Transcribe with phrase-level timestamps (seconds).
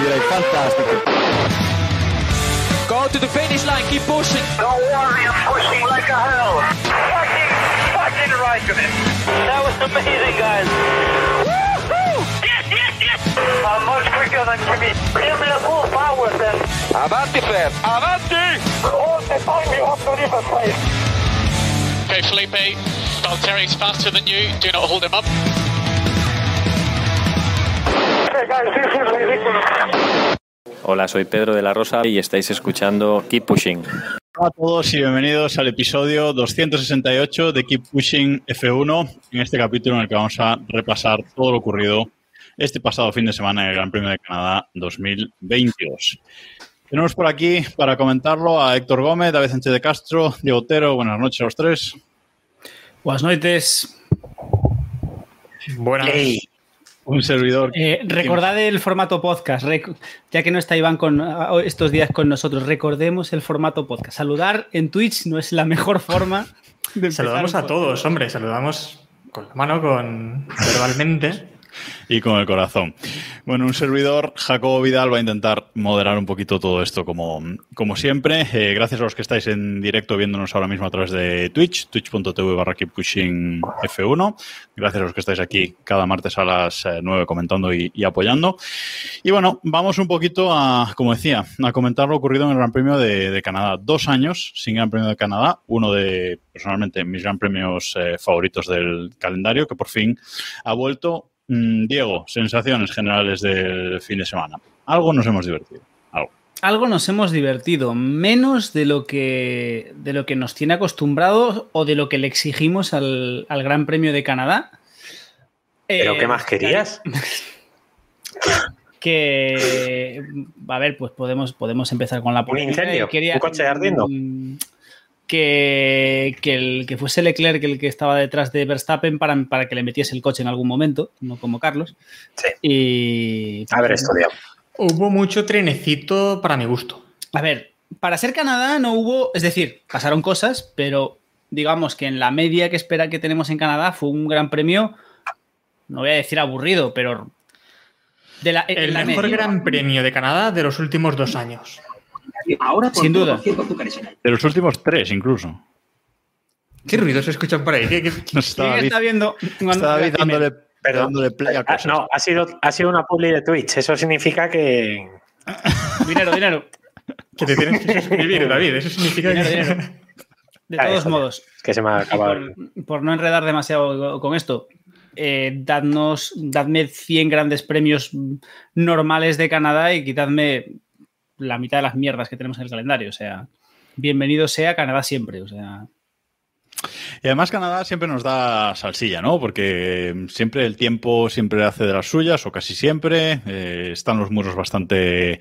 [0.00, 1.02] direi fantastico.
[2.88, 4.42] Go to the finish line, keep pushing.
[4.56, 6.62] Don't worry, I'm pushing like a hell.
[6.88, 7.50] Fucking,
[7.92, 8.92] fucking right of it.
[9.44, 10.68] That was amazing, guys.
[11.44, 12.24] Woohoo!
[12.40, 13.20] Yes, yes, yes!
[13.66, 14.92] I'm much quicker than Jimmy.
[15.20, 16.56] Give me the full power then.
[16.96, 17.68] Avanti, Fer.
[17.84, 18.46] Avanti!
[18.88, 20.80] All the time you have to leave a place.
[22.08, 22.78] Okay, Felipe,
[23.20, 24.48] Valtteri's faster than you.
[24.60, 25.26] Do not hold him up.
[30.84, 33.82] Hola, soy Pedro de la Rosa y estáis escuchando Keep Pushing.
[34.36, 39.96] Hola a todos y bienvenidos al episodio 268 de Keep Pushing F1, en este capítulo
[39.96, 42.08] en el que vamos a repasar todo lo ocurrido
[42.56, 46.20] este pasado fin de semana en el Gran Premio de Canadá 2022.
[46.88, 50.94] Tenemos por aquí para comentarlo a Héctor Gómez, David Sánchez de Castro, Diego Otero.
[50.94, 51.94] Buenas noches a los tres.
[53.02, 54.00] Buenas noches.
[55.76, 56.08] Buenas.
[57.08, 57.72] Un servidor.
[57.74, 59.66] Eh, recordad el formato podcast,
[60.30, 61.24] ya que no está Iván con,
[61.64, 64.18] estos días con nosotros, recordemos el formato podcast.
[64.18, 66.46] Saludar en Twitch no es la mejor forma
[66.94, 68.28] de Saludamos a todos, hombre.
[68.28, 69.00] Saludamos
[69.32, 71.48] con la mano, con verbalmente.
[72.08, 72.94] y con el corazón.
[73.44, 77.42] Bueno, un servidor, Jacobo Vidal, va a intentar moderar un poquito todo esto como,
[77.74, 78.46] como siempre.
[78.52, 81.88] Eh, gracias a los que estáis en directo viéndonos ahora mismo a través de Twitch,
[81.88, 84.36] twitch.tv barra Keep Pushing F1.
[84.76, 88.56] Gracias a los que estáis aquí cada martes a las eh, 9 comentando y, apoyando.
[89.22, 92.72] Y bueno, vamos un poquito a, como decía, a comentar lo ocurrido en el Gran
[92.72, 93.76] Premio de, de Canadá.
[93.80, 98.66] Dos años sin Gran Premio de Canadá, uno de, personalmente, mis Gran Premios eh, favoritos
[98.66, 100.18] del calendario, que por fin
[100.64, 101.30] ha vuelto.
[101.48, 104.56] Mm, Diego, sensaciones generales del fin de semana.
[104.86, 105.80] Algo nos hemos divertido.
[106.12, 106.30] Algo.
[106.62, 111.84] Algo nos hemos divertido, menos de lo que, de lo que nos tiene acostumbrados o
[111.84, 114.72] de lo que le exigimos al, al Gran Premio de Canadá.
[115.86, 117.00] ¿Pero Eh, qué más querías?
[119.00, 120.20] Que,
[120.68, 122.82] a ver, pues podemos, podemos empezar con la polémica.
[122.82, 123.08] incendio?
[123.08, 124.08] Quería- ¿Un coche ardiendo?
[125.28, 129.74] Que, que, el, que fuese Leclerc el que estaba detrás de Verstappen para, para que
[129.74, 131.94] le metiese el coche en algún momento, no como Carlos.
[132.34, 132.48] Sí.
[132.62, 133.66] Y.
[133.70, 134.32] Haber estudiado.
[134.78, 137.04] Hubo mucho trenecito para mi gusto.
[137.34, 141.18] A ver, para ser Canadá no hubo, es decir, pasaron cosas, pero
[141.50, 144.94] digamos que en la media que espera que tenemos en Canadá fue un gran premio,
[145.88, 147.30] no voy a decir aburrido, pero
[148.42, 149.36] de la, en El la mejor media.
[149.38, 151.80] gran premio de Canadá de los últimos dos años.
[152.60, 153.38] Ahora, por Sin duda.
[153.42, 154.18] 100% azúcares en él.
[154.22, 155.60] De los últimos tres, incluso.
[156.86, 157.86] ¿Qué ruidos se escuchan por ahí?
[157.88, 159.36] ¿Qué- qué- Nos está ¿Quién David, está viendo?
[159.40, 160.50] está David dándole,
[160.82, 161.04] Perdón.
[161.06, 161.86] dándole play a Ah, cosas.
[161.86, 163.76] no, ha sido, ha sido una publi de Twitch.
[163.78, 165.08] Eso significa que.
[166.06, 166.64] Dinero, dinero.
[167.36, 168.74] Que te tienes que suscribir, David.
[168.76, 169.56] Eso significa Dinero, que...
[169.56, 169.82] dinero.
[170.68, 171.08] De todos eso.
[171.10, 172.40] modos, que se me ha acabado.
[172.74, 174.68] por, por no enredar demasiado con esto,
[175.16, 178.10] eh, dadnos, dadme 100 grandes premios
[178.74, 180.66] normales de Canadá y quitadme
[181.38, 183.08] la mitad de las mierdas que tenemos en el calendario.
[183.08, 183.48] O sea,
[183.96, 185.42] bienvenido sea Canadá siempre.
[185.42, 185.86] O sea,
[187.22, 189.40] Y además Canadá siempre nos da salsilla, ¿no?
[189.40, 193.40] Porque siempre el tiempo siempre hace de las suyas, o casi siempre.
[193.46, 195.40] eh, están los muros bastante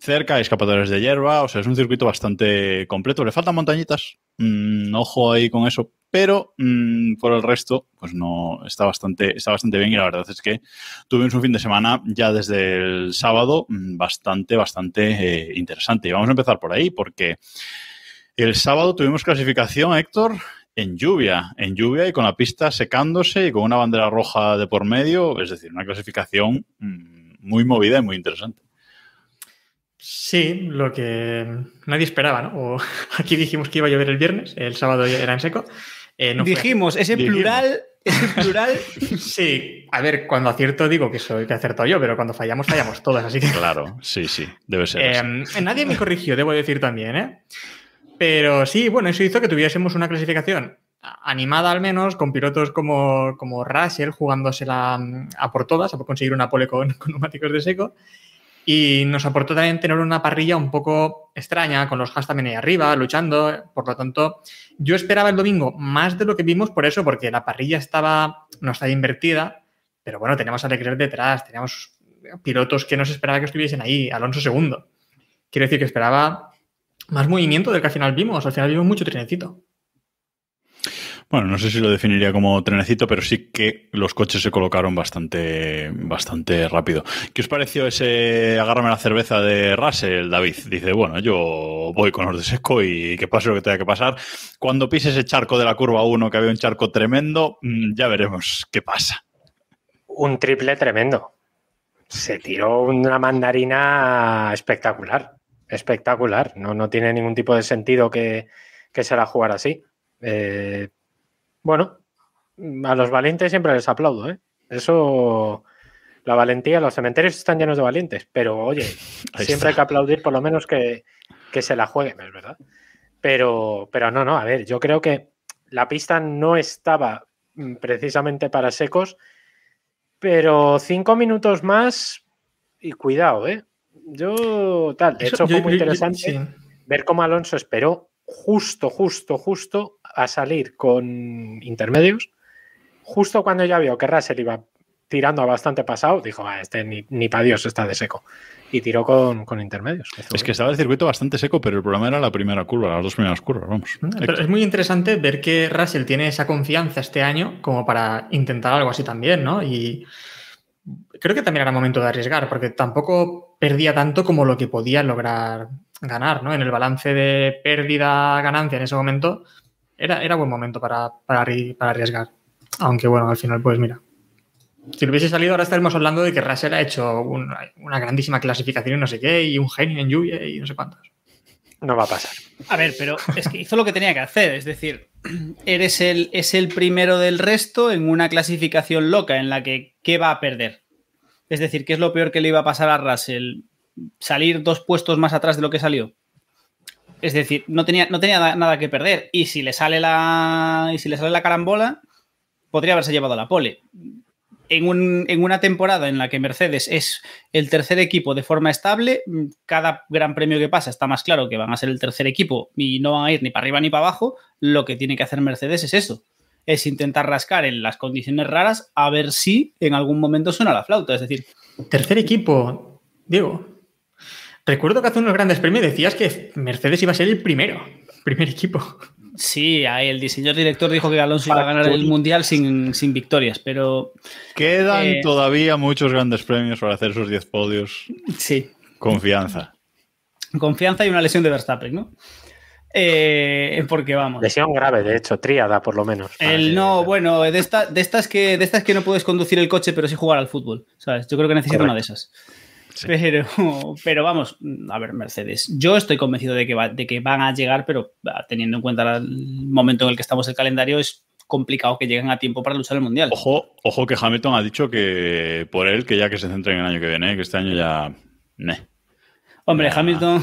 [0.00, 3.24] cerca, hay escapatorias de hierba, o sea, es un circuito bastante completo.
[3.24, 8.64] Le faltan montañitas, mm, ojo ahí con eso, pero mm, por el resto, pues no,
[8.66, 10.60] está bastante, está bastante bien y la verdad es que
[11.08, 16.08] tuvimos un fin de semana ya desde el sábado mm, bastante, bastante eh, interesante.
[16.08, 17.36] Y vamos a empezar por ahí, porque
[18.36, 20.38] el sábado tuvimos clasificación, Héctor,
[20.74, 24.66] en lluvia, en lluvia y con la pista secándose y con una bandera roja de
[24.66, 28.62] por medio, es decir, una clasificación mm, muy movida y muy interesante.
[29.98, 31.46] Sí, lo que
[31.86, 32.58] nadie esperaba, ¿no?
[32.58, 32.78] O
[33.18, 35.64] aquí dijimos que iba a llover el viernes, el sábado era en seco.
[36.18, 37.36] Eh, no fue dijimos, ese Dijimos.
[37.36, 38.70] plural, ese plural.
[39.18, 42.66] Sí, a ver, cuando acierto digo que soy que he acertado yo, pero cuando fallamos,
[42.66, 43.50] fallamos todas, así que.
[43.50, 45.02] Claro, sí, sí, debe ser.
[45.16, 45.58] así.
[45.58, 47.42] Eh, nadie me corrigió, debo decir también, ¿eh?
[48.18, 53.36] Pero sí, bueno, eso hizo que tuviésemos una clasificación animada al menos, con pilotos como,
[53.36, 57.60] como Russell jugándosela mm, a por todas, a conseguir una pole con, con neumáticos de
[57.60, 57.94] seco.
[58.64, 62.54] Y nos aportó también tener una parrilla un poco extraña, con los Haas también ahí
[62.54, 63.64] arriba, luchando.
[63.74, 64.40] Por lo tanto,
[64.78, 68.46] yo esperaba el domingo más de lo que vimos por eso, porque la parrilla estaba,
[68.60, 69.64] no estaba invertida,
[70.04, 71.98] pero bueno, teníamos a Leclerc detrás, teníamos
[72.44, 74.86] pilotos que no se esperaba que estuviesen ahí, Alonso segundo.
[75.50, 76.51] Quiero decir que esperaba
[77.08, 78.44] más movimiento del que al final vimos.
[78.46, 79.64] Al final vimos mucho trenecito.
[81.32, 84.94] Bueno, no sé si lo definiría como trenecito, pero sí que los coches se colocaron
[84.94, 87.04] bastante, bastante rápido.
[87.32, 90.56] ¿Qué os pareció ese agárrame la cerveza de Russell, David?
[90.66, 93.86] Dice, bueno, yo voy con los de seco y que pase lo que tenga que
[93.86, 94.16] pasar.
[94.58, 98.08] Cuando pise ese charco de la curva 1, que había un charco tremendo, mm, ya
[98.08, 99.24] veremos qué pasa.
[100.08, 101.36] Un triple tremendo.
[102.08, 105.32] Se tiró una mandarina espectacular.
[105.72, 106.52] Espectacular.
[106.54, 108.48] No, no tiene ningún tipo de sentido que,
[108.92, 109.82] que se la jugara así.
[110.20, 110.90] Eh,
[111.62, 111.98] bueno,
[112.84, 114.38] a los valientes siempre les aplaudo, ¿eh?
[114.68, 115.64] Eso,
[116.24, 118.82] la valentía, los cementerios están llenos de valientes, pero oye,
[119.32, 119.68] Ahí siempre está.
[119.68, 121.04] hay que aplaudir por lo menos que,
[121.50, 122.58] que se la jueguen, es verdad.
[123.22, 125.30] Pero, pero no, no, a ver, yo creo que
[125.70, 129.16] la pista no estaba mm, precisamente para secos,
[130.18, 132.26] pero cinco minutos más
[132.78, 133.64] y cuidado, ¿eh?
[134.06, 136.38] Yo tal, de hecho yo- fue muy yo- yo- interesante sí.
[136.86, 142.30] ver cómo Alonso esperó justo, justo, justo a salir con intermedios.
[143.02, 144.62] Justo cuando ya vio que Russell iba
[145.08, 148.24] tirando a bastante pasado, dijo, "Ah, este ni, ni para Dios está de seco.
[148.70, 150.08] Y tiró con, con intermedios.
[150.32, 153.02] Es que estaba el circuito bastante seco, pero el problema era la primera curva, las
[153.02, 153.98] dos primeras curvas, vamos.
[154.18, 158.72] Pero es muy interesante ver que Russell tiene esa confianza este año como para intentar
[158.72, 159.62] algo así también, ¿no?
[159.62, 160.06] Y
[161.20, 165.04] creo que también era momento de arriesgar, porque tampoco perdía tanto como lo que podía
[165.04, 165.68] lograr
[166.00, 166.52] ganar, ¿no?
[166.52, 169.44] En el balance de pérdida-ganancia en ese momento,
[169.96, 171.44] era, era buen momento para, para,
[171.78, 172.26] para arriesgar.
[172.80, 174.00] Aunque bueno, al final, pues mira.
[174.98, 178.40] Si lo hubiese salido, ahora estaríamos hablando de que Russell ha hecho un- una grandísima
[178.40, 180.98] clasificación y no sé qué, y un genio en lluvia y no sé cuántos.
[181.82, 182.32] No va a pasar.
[182.68, 184.56] A ver, pero es que hizo lo que tenía que hacer.
[184.56, 185.10] Es decir,
[185.66, 190.18] eres el, es el primero del resto en una clasificación loca en la que ¿qué
[190.18, 190.81] va a perder?
[191.48, 193.60] Es decir, ¿qué es lo peor que le iba a pasar a Russell?
[194.18, 196.12] Salir dos puestos más atrás de lo que salió.
[197.20, 199.28] Es decir, no tenía, no tenía na- nada que perder.
[199.32, 200.90] Y si le sale la.
[200.94, 202.00] Y si le sale la carambola,
[202.70, 203.80] podría haberse llevado la pole.
[204.68, 207.20] En, un- en una temporada en la que Mercedes es
[207.52, 209.22] el tercer equipo de forma estable,
[209.66, 212.70] cada gran premio que pasa está más claro que van a ser el tercer equipo
[212.74, 215.22] y no van a ir ni para arriba ni para abajo, lo que tiene que
[215.24, 216.24] hacer Mercedes es eso,
[216.66, 220.84] es intentar rascar en las condiciones raras a ver si en algún momento suena la
[220.84, 221.44] flauta, es decir,
[221.90, 223.66] Tercer equipo, Diego.
[224.64, 227.82] Recuerdo que hace unos grandes premios decías que Mercedes iba a ser el primero,
[228.24, 228.98] primer equipo.
[229.36, 233.12] sí, ahí el diseñador director dijo que Alonso iba a ganar el Mundial sin, sin
[233.12, 234.12] victorias, pero
[234.54, 238.04] Quedan Eh, todavía muchos grandes premios para hacer esos 10 podios.
[238.38, 239.72] sí, Confianza.
[240.60, 242.12] confianza y una lesión de Verstappen, ¿no?
[242.94, 244.42] Eh, porque vamos.
[244.42, 246.30] Lesión grave, de hecho, tríada por lo menos.
[246.38, 249.68] El no, bueno, de, esta- de estas que, de estas que no puedes conducir el
[249.68, 250.86] coche, pero sí jugar al fútbol.
[250.98, 251.26] ¿Sabes?
[251.28, 252.30] Yo creo que necesito una de esas.
[253.06, 253.46] Pero,
[254.04, 254.58] pero vamos,
[254.90, 255.72] a ver, Mercedes.
[255.78, 258.82] Yo estoy convencido de que, va- de que van a llegar, pero ah, teniendo en
[258.82, 262.62] cuenta el momento en el que estamos el calendario, es complicado que lleguen a tiempo
[262.62, 263.30] para luchar el mundial.
[263.32, 266.80] Ojo, ojo que Hamilton ha dicho que por él, que ya que se centre en
[266.80, 268.14] el año que viene, que este año ya.
[269.64, 269.90] Hombre.
[269.94, 270.42] Hamilton.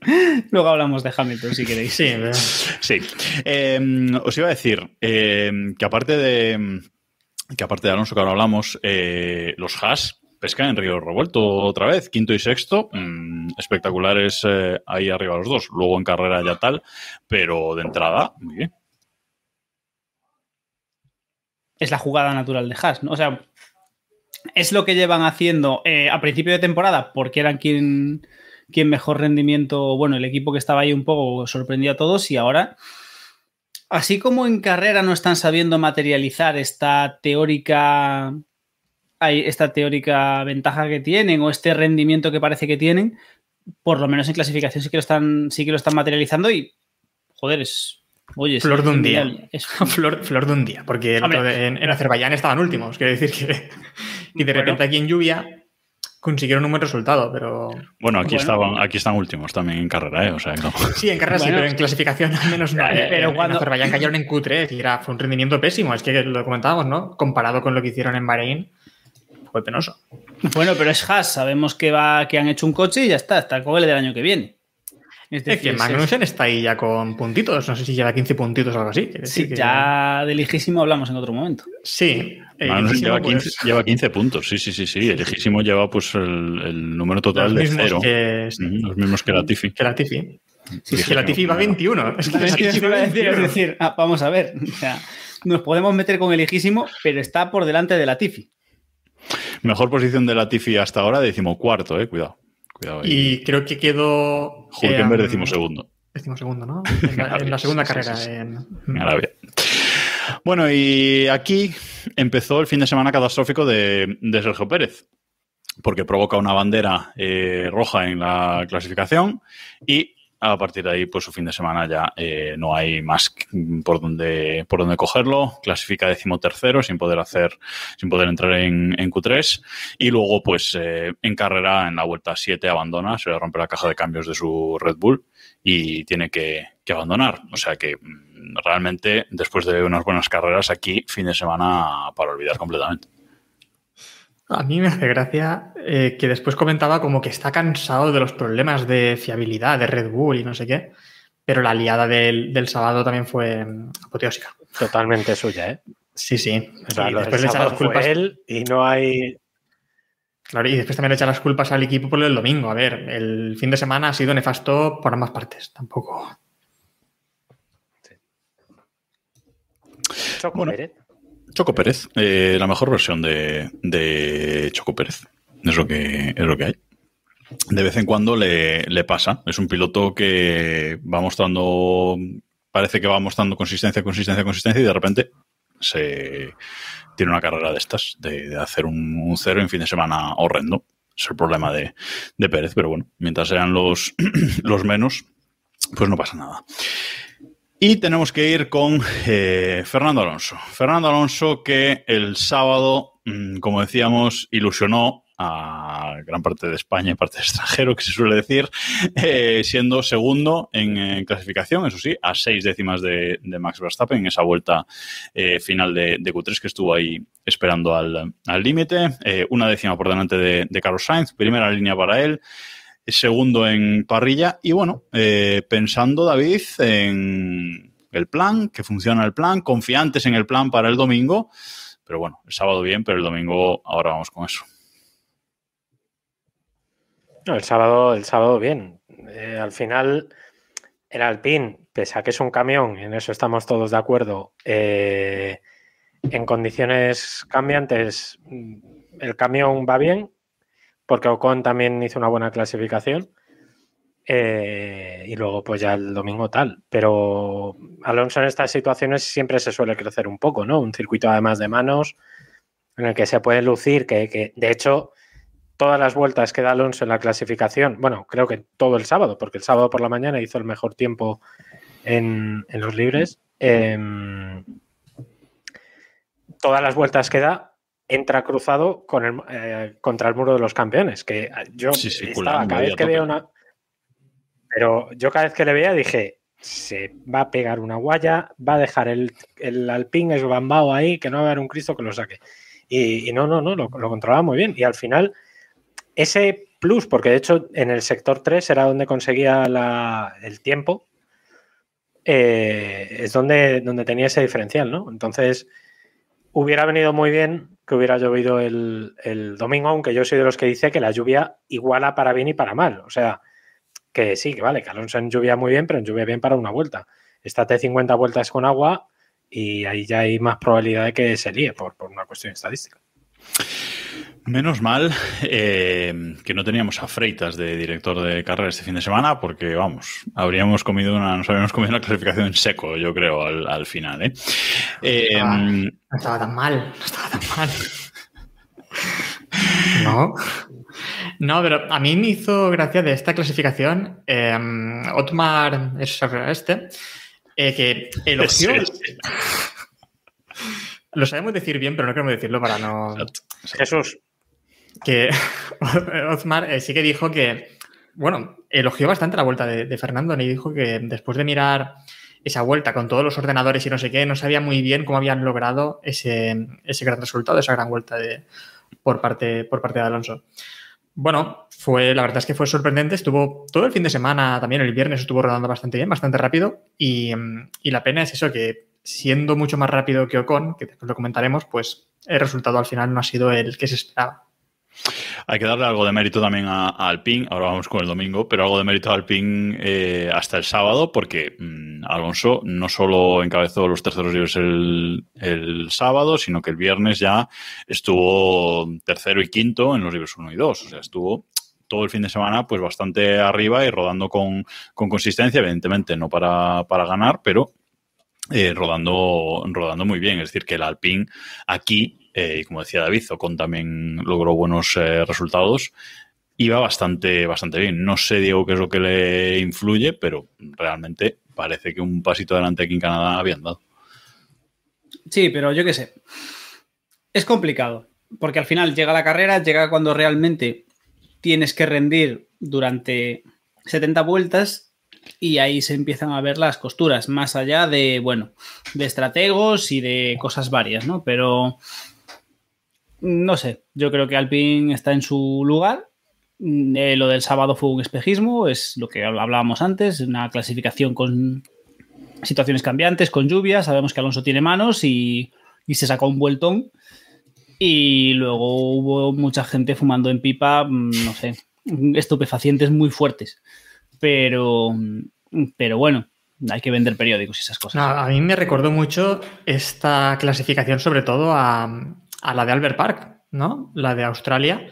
[0.50, 1.94] Luego hablamos de Hamilton si queréis.
[1.94, 2.14] Sí,
[2.80, 3.00] Sí.
[3.44, 6.80] Eh, os iba a decir eh, que aparte de.
[7.56, 11.86] Que aparte de Alonso, que ahora hablamos, eh, los Haas pescan en Río Revuelto otra
[11.86, 15.68] vez, quinto y sexto, mm, espectaculares eh, ahí arriba los dos.
[15.70, 16.82] Luego en carrera ya tal,
[17.26, 18.72] pero de entrada, muy bien.
[21.78, 23.12] es la jugada natural de Haas, ¿no?
[23.12, 23.40] O sea,
[24.54, 28.26] es lo que llevan haciendo eh, a principio de temporada porque eran quien,
[28.70, 32.36] quien mejor rendimiento, bueno, el equipo que estaba ahí un poco sorprendió a todos y
[32.36, 32.76] ahora,
[33.88, 38.34] así como en carrera no están sabiendo materializar esta teórica,
[39.18, 43.18] hay esta teórica ventaja que tienen o este rendimiento que parece que tienen,
[43.82, 46.72] por lo menos en clasificación sí que lo están, sí que lo están materializando y,
[47.34, 48.00] joder, es...
[48.36, 49.48] Oye, Flor de un día.
[49.52, 51.66] Es, flor, flor de un día, porque Hombre.
[51.66, 53.68] en Azerbaiyán estaban últimos, quiero decir que.
[54.34, 54.60] Y de Bueno.
[54.60, 55.46] repente aquí en lluvia
[56.20, 57.70] consiguieron un buen resultado, pero.
[58.00, 58.40] Bueno, aquí Bueno.
[58.40, 60.30] estaban, aquí están últimos también en carrera, ¿eh?
[60.32, 60.72] O sea, que no.
[60.96, 62.82] Sí, en carrera sí, pero en clasificación al menos no.
[62.90, 65.92] Eh, pero En- cuando- En Azerbaiyán cayeron en Q3 y era, fue un rendimiento pésimo.
[65.94, 67.10] Es que lo comentábamos, ¿no?
[67.16, 68.70] Comparado con lo que hicieron en Bahrein,
[69.52, 69.96] fue penoso.
[70.54, 73.38] Bueno, pero es Haas, sabemos que va, que han hecho un coche y ya está,
[73.38, 74.56] está con el del año que viene.
[75.34, 78.74] Es Es que Magnussen está ahí ya con puntitos, no sé si lleva 15 puntitos
[78.74, 79.10] o algo así.
[79.24, 81.64] sí, que- ya de lejísimo hablamos en otro momento.
[81.82, 82.38] Sí.
[82.58, 85.10] eh, Magnussen lleva, pues, 15, lleva 15 puntos, sí, sí, sí, sí.
[85.10, 85.18] El
[85.64, 86.22] lleva pues el,
[86.64, 87.98] el número total los de cero.
[88.02, 89.70] que, Ujú, Los mismos que la Tifi.
[89.72, 90.40] que la Tifi.
[90.82, 92.16] Sí, que la Tifi va 21.
[92.18, 93.30] Es que la Es Tifi va decir, 21.
[93.32, 94.98] es decir, ah, vamos a ver, o sea,
[95.44, 98.50] nos podemos meter con el lejísimo, pero está por delante de la Tifi.
[99.62, 102.08] Mejor posición de la Tifi hasta ahora, decimocuarto, eh.
[102.08, 102.38] Cuidado.
[102.84, 103.10] Cuidado ahí.
[103.12, 104.68] Y creo que quedó.
[104.82, 105.88] Hulkenberg eh, decimosegundo.
[106.12, 106.82] Decimosegundo, ¿no?
[107.02, 108.16] En la, en la segunda Sí, carrera.
[108.16, 108.30] sí, sí.
[108.30, 109.30] en- en Arabia.
[110.44, 111.72] Bueno, y aquí
[112.16, 115.06] empezó el fin de semana catastrófico de, de Sergio Pérez,
[115.82, 119.40] porque provoca una bandera eh, roja en la clasificación
[119.86, 120.14] y
[120.52, 123.34] a partir de ahí, pues su fin de semana ya eh, no hay más
[123.82, 125.54] por donde, por donde cogerlo.
[125.62, 127.58] Clasifica decimotercero sin poder hacer,
[127.96, 129.62] sin poder entrar en, en Q3.
[129.98, 133.68] Y luego, pues eh, en carrera, en la vuelta 7, abandona, se le rompe la
[133.68, 135.24] caja de cambios de su Red Bull
[135.62, 137.40] y tiene que, que abandonar.
[137.50, 142.32] O sea que mm, realmente, después de unas buenas carreras, aquí fin de semana para
[142.32, 143.13] olvidar completamente.
[144.48, 148.32] A mí me hace gracia eh, que después comentaba como que está cansado de los
[148.32, 150.92] problemas de fiabilidad de Red Bull y no sé qué,
[151.44, 154.54] pero la liada del, del sábado también fue mm, apoteósica.
[154.78, 155.80] Totalmente suya, ¿eh?
[156.14, 156.70] Sí, sí.
[156.88, 158.06] O sea, y lo después le echa las culpas.
[158.06, 159.36] él y no hay.
[160.42, 162.70] Claro, y después también le echa las culpas al equipo por el domingo.
[162.70, 165.72] A ver, el fin de semana ha sido nefasto por ambas partes.
[165.72, 166.38] Tampoco.
[170.38, 170.72] Choco Bueno.
[171.54, 175.26] Choco Pérez, eh, la mejor versión de, de Choco Pérez.
[175.62, 176.74] Es lo que, es lo que hay.
[177.70, 179.42] De vez en cuando le, le pasa.
[179.46, 182.18] Es un piloto que va mostrando,
[182.70, 185.30] parece que va mostrando consistencia, consistencia, consistencia y de repente
[185.80, 186.54] se
[187.16, 190.34] tiene una carrera de estas, de, de hacer un, un cero en fin de semana
[190.34, 190.84] horrendo.
[191.16, 191.94] Es el problema de,
[192.36, 194.14] de Pérez, pero bueno, mientras sean los,
[194.62, 195.24] los menos,
[195.96, 196.64] pues no pasa nada.
[197.86, 200.56] Y tenemos que ir con eh, Fernando Alonso.
[200.72, 207.14] Fernando Alonso que el sábado, mm, como decíamos, ilusionó a gran parte de España y
[207.14, 208.70] parte del extranjero, que se suele decir,
[209.16, 214.16] eh, siendo segundo en, eh, clasificación, eso sí, a seis décimas de, de Max Verstappen
[214.16, 214.86] en esa vuelta
[215.60, 219.10] final de, de Q3 que estuvo ahí esperando al al límite.
[219.24, 222.40] Eh, una décima por delante de, de Carlos Sainz, primera línea para él
[223.12, 224.58] segundo en parrilla.
[224.62, 230.46] Y bueno, eh, pensando, David, en el plan, que funciona el plan, confiantes en el
[230.46, 231.50] plan para el domingo.
[232.06, 234.64] Pero bueno, el sábado bien, pero el domingo ahora vamos con eso.
[237.46, 239.00] El sábado, el sábado bien.
[239.28, 240.28] Eh, al final,
[241.10, 245.60] el Alpine, pese a que es un camión, en eso estamos todos de acuerdo, eh,
[246.22, 248.76] en condiciones cambiantes, mm,
[249.20, 250.30] el camión va bien,
[251.06, 253.30] porque Ocon también hizo una buena clasificación.
[254.26, 256.82] eh, y luego, pues ya el domingo tal.
[256.88, 260.80] Pero Alonso en estas situaciones siempre se suele crecer un poco, ¿no?
[260.80, 262.16] Un circuito además de manos,
[262.96, 265.12] en el que se puede lucir, que, que de hecho
[265.76, 269.38] todas las vueltas que da Alonso en la clasificación, bueno, creo que todo el sábado,
[269.38, 271.40] porque el sábado por la mañana hizo el mejor tiempo
[272.04, 273.40] en, en los libres.
[273.58, 274.64] em,
[276.60, 277.73] todas las vueltas que da,
[278.08, 281.24] entra cruzado con el, eh, contra el muro de los campeones.
[281.24, 283.46] Que yo Sí, sí, estaba, cada vez que veo una.
[284.68, 288.74] Pero yo cada vez que le veía dije, se va a pegar una guaya, va
[288.74, 292.02] a dejar el, el Alpine esbambado ahí, que no va a haber un Cristo que
[292.02, 292.40] lo saque.
[292.88, 294.74] Y, y no, no, no, lo, lo controlaba muy bien.
[294.76, 295.32] Y al final,
[296.16, 301.06] ese plus, porque de hecho en el sector 3 era donde conseguía la- el tiempo,
[302.24, 305.10] eh, es donde, donde tenía ese diferencial, ¿no?
[305.10, 305.66] Entonces,
[306.54, 310.56] hubiera venido muy bien que hubiera llovido el, el domingo, aunque yo soy de los
[310.56, 313.02] que dice que la lluvia iguala para bien y para mal.
[313.04, 313.42] O sea,
[314.12, 316.56] que sí, que vale, que Alonso en lluvia muy bien, pero en lluvia bien para
[316.56, 317.06] una vuelta.
[317.42, 319.08] Estate 50 vueltas con agua
[319.50, 322.98] y ahí ya hay más probabilidad de que se líe por, por una cuestión estadística.
[324.46, 325.10] Menos mal
[325.42, 329.74] eh, que no teníamos a Freitas de director de carrera este fin de semana, porque
[329.74, 333.86] vamos, habríamos comido una, nos habríamos comido una clasificación en seco, yo creo, al, al
[333.86, 334.22] final.
[334.22, 334.32] ¿eh?
[335.00, 335.56] Eh, Ah.
[335.56, 337.70] No estaba tan mal, no estaba tan mal.
[340.04, 340.34] No.
[341.38, 344.56] No, pero a mí me hizo gracia de esta clasificación eh,
[345.14, 346.88] Otmar es este,
[347.56, 348.70] eh, que elogió.
[348.74, 349.16] Ese,
[351.12, 353.16] Lo sabemos decir bien, pero no queremos decirlo para no.
[353.64, 354.18] Jesús,
[355.02, 355.30] Que
[356.30, 357.78] Otmar eh, sí que dijo que,
[358.14, 361.94] bueno, elogió bastante la vuelta de, de Fernando y dijo que después de mirar
[362.44, 365.16] esa vuelta con todos los ordenadores y no sé qué, no sabía muy bien cómo
[365.16, 368.44] habían logrado ese, ese gran resultado, esa gran vuelta de,
[369.02, 370.44] por, parte, por parte de Alonso.
[371.14, 373.14] Bueno, fue, la verdad es que fue sorprendente.
[373.14, 376.82] Estuvo todo el fin de semana, también el viernes estuvo rodando bastante bien, bastante rápido.
[376.98, 377.32] Y,
[377.82, 381.14] y la pena es eso, que siendo mucho más rápido que Ocon, que después lo
[381.14, 384.44] comentaremos, pues el resultado al final no ha sido el que se esperaba.
[385.46, 388.48] Hay que darle algo de mérito también a, a Alpine, ahora vamos con el domingo,
[388.48, 393.42] pero algo de mérito a Alpine eh, hasta el sábado, porque mmm, Alonso no solo
[393.42, 397.48] encabezó los terceros libres el, el, sábado, sino que el viernes ya
[397.86, 400.82] estuvo tercero y quinto en los libros 1 y 2.
[400.82, 401.46] O sea, estuvo
[401.88, 406.28] todo el fin de semana pues bastante arriba y rodando con, con consistencia, evidentemente no
[406.28, 407.72] para, para ganar, pero
[408.50, 410.38] eh, rodando, rodando muy bien.
[410.40, 411.26] Es decir, que el Alpine
[411.66, 415.92] aquí, eh, y como decía David, Ocon también logró buenos eh, resultados.
[416.56, 418.04] iba bastante, bastante bien.
[418.04, 422.54] No sé, Diego, qué es lo que le influye, pero realmente parece que un pasito
[422.54, 423.80] adelante aquí en Canadá habían dado.
[425.30, 426.14] Sí, pero yo qué sé.
[427.32, 428.08] Es complicado,
[428.40, 430.86] porque al final llega la carrera, llega cuando realmente
[431.40, 433.44] tienes que rendir durante
[433.84, 434.92] 70 vueltas
[435.38, 438.52] y ahí se empiezan a ver las costuras, más allá de, bueno,
[438.94, 441.22] de estrategos y de cosas varias, ¿no?
[441.24, 441.78] Pero
[443.24, 446.08] no sé, yo creo que Alpine está en su lugar.
[446.58, 451.14] Mm, eh, lo del sábado fue un espejismo, es lo que hablábamos antes, una clasificación
[451.14, 451.62] con
[452.42, 453.82] situaciones cambiantes, con lluvia.
[453.82, 455.52] Sabemos que Alonso tiene manos y,
[455.86, 456.90] y se sacó un vueltón.
[457.78, 461.56] Y luego hubo mucha gente fumando en pipa, mm, no sé,
[462.14, 463.62] estupefacientes muy fuertes.
[464.20, 464.94] Pero,
[465.76, 466.28] pero bueno,
[466.70, 468.02] hay que vender periódicos y esas cosas.
[468.02, 473.36] A mí me recordó mucho esta clasificación, sobre todo a, a la de Albert Park,
[473.50, 473.90] ¿no?
[473.94, 474.86] La de Australia,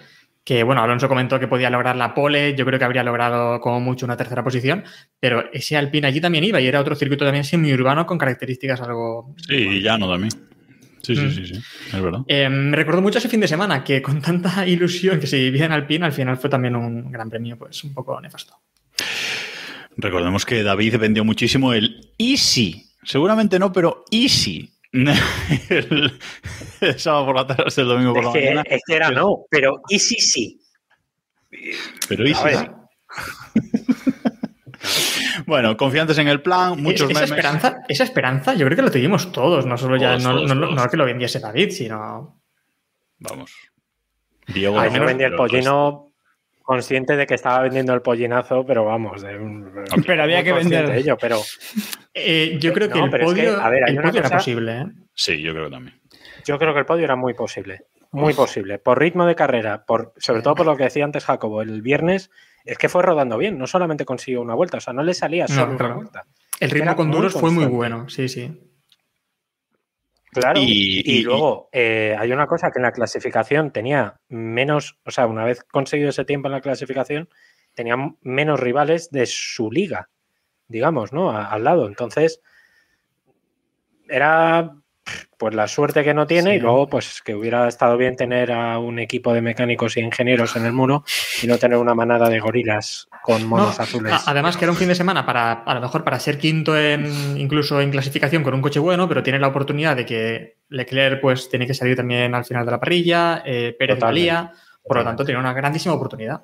[0.45, 3.79] que bueno, Alonso comentó que podía lograr la pole, yo creo que habría logrado como
[3.79, 4.83] mucho una tercera posición,
[5.21, 9.35] pero ese Alpine allí también iba y era otro circuito también semi-urbano con características algo...
[9.47, 10.33] Sí, llano también.
[11.03, 11.31] Sí, sí, Mm.
[11.31, 11.55] sí, sí,
[11.93, 12.21] es verdad.
[12.29, 15.67] Eh, me recordó mucho ese fin de semana, que con tanta ilusión que se vivía
[15.67, 18.55] en Alpine, al final fue también un gran premio, pues un poco nefasto.
[19.97, 22.87] Recordemos que David vendió muchísimo el Easy.
[23.05, 24.72] Seguramente no, pero Easy.
[24.93, 26.21] El,
[26.81, 28.63] el sábado por la tarde el domingo por Es la que, mañana.
[28.67, 30.61] es que era no, pero y sí, sí.
[32.09, 32.41] Pero Easy.
[32.41, 32.71] A ver.
[35.47, 37.31] Bueno, confiantes en el plan, muchos esa, memes.
[37.31, 40.49] esperanza, esa esperanza yo creo que lo tuvimos todos, no solo ya, Todos, no, todos,
[40.49, 40.77] no- no- todos.
[40.85, 42.43] no que lo vendiese David, sino...
[43.19, 43.53] Vamos.
[44.49, 46.12] Diego, Ay, al yo menos, vendí el pollino
[46.63, 49.71] consciente de que estaba vendiendo el pollinazo, pero vamos, de un-
[50.07, 50.89] Pero había que vender.
[50.89, 51.39] de ello, pero
[52.15, 54.09] Eh, yo creo que No, el pero es que, podio, a ver, hay el una
[54.11, 54.79] podio era posible.
[54.81, 54.85] ¿eh?
[55.15, 56.01] Sí, yo creo que también.
[56.45, 57.83] yo creo que el podio era muy posible.
[58.13, 58.79] Muy posible.
[58.79, 62.31] Por ritmo de carrera, por, sobre todo por lo que decía antes Jacobo, el viernes
[62.67, 65.47] es que fue rodando bien, no solamente consiguió una vuelta, o sea, no le salía
[65.49, 66.25] No, solo una vuelta.
[66.61, 68.53] El ritmo Era con duros fue muy bueno, sí, sí.
[70.33, 70.61] Claro.
[70.61, 75.11] Y- Y, y- luego eh, hay una cosa que en la clasificación tenía menos, o
[75.11, 77.29] sea, una vez conseguido ese tiempo en la clasificación,
[77.75, 80.09] tenía menos rivales de su liga,
[80.69, 81.31] digamos, ¿no?
[81.33, 81.87] A- al lado.
[81.87, 82.41] Entonces,
[84.09, 84.77] era
[85.37, 86.57] pues la suerte que no tiene Sí.
[86.57, 90.55] y luego pues que hubiera estado bien tener a un equipo de mecánicos y ingenieros
[90.57, 91.05] en el muro
[91.43, 94.13] y no tener una manada de gorilas con monos No, azules.
[94.27, 97.07] además que era un fin de semana para, a lo mejor para ser quinto en,
[97.37, 101.49] incluso en clasificación con un coche bueno, pero tiene la oportunidad de que Leclerc pues
[101.49, 104.53] tiene que salir también al final de la parrilla, eh, Pérez Totalmente, valía,
[104.87, 106.43] por lo tanto tiene una grandísima oportunidad.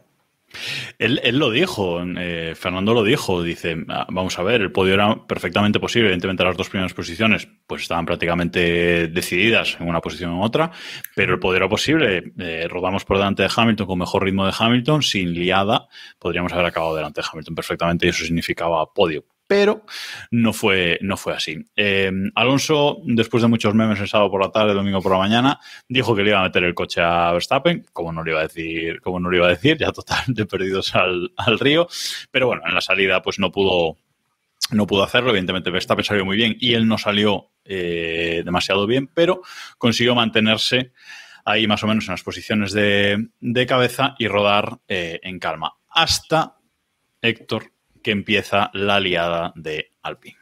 [0.99, 4.95] Él, él lo dijo, eh, Fernando lo dijo, dice, "Ah, vamos a ver, el podio
[4.95, 10.33] era perfectamente posible, evidentemente las dos primeras posiciones pues estaban prácticamente decididas en una posición
[10.33, 10.71] u otra,
[11.15, 14.55] pero el podio era posible, eh, rodamos por delante de Hamilton con mejor ritmo de
[14.59, 19.25] Hamilton, sin liada, podríamos haber acabado delante de Hamilton perfectamente y eso significaba podio.
[19.49, 19.85] Pero
[20.31, 21.57] no fue, no fue así.
[21.75, 25.59] Eh, Alonso, después de muchos memes el sábado por la tarde, domingo por la mañana,
[25.89, 28.43] dijo que le iba a meter el coche a Verstappen, como no le iba a
[28.43, 31.89] decir, como no le iba a decir, ya totalmente perdidos al, al río.
[32.31, 33.97] Pero bueno, en la salida pues no pudo,
[34.71, 35.31] no pudo hacerlo.
[35.31, 39.41] Evidentemente Verstappen salió muy bien y él no salió eh, demasiado bien, pero
[39.79, 40.93] consiguió mantenerse
[41.47, 45.73] ahí más o menos en las posiciones de, de cabeza y rodar eh, en calma.
[45.89, 46.59] Hasta
[47.23, 50.37] Héctor, que empieza la liada de Alpine.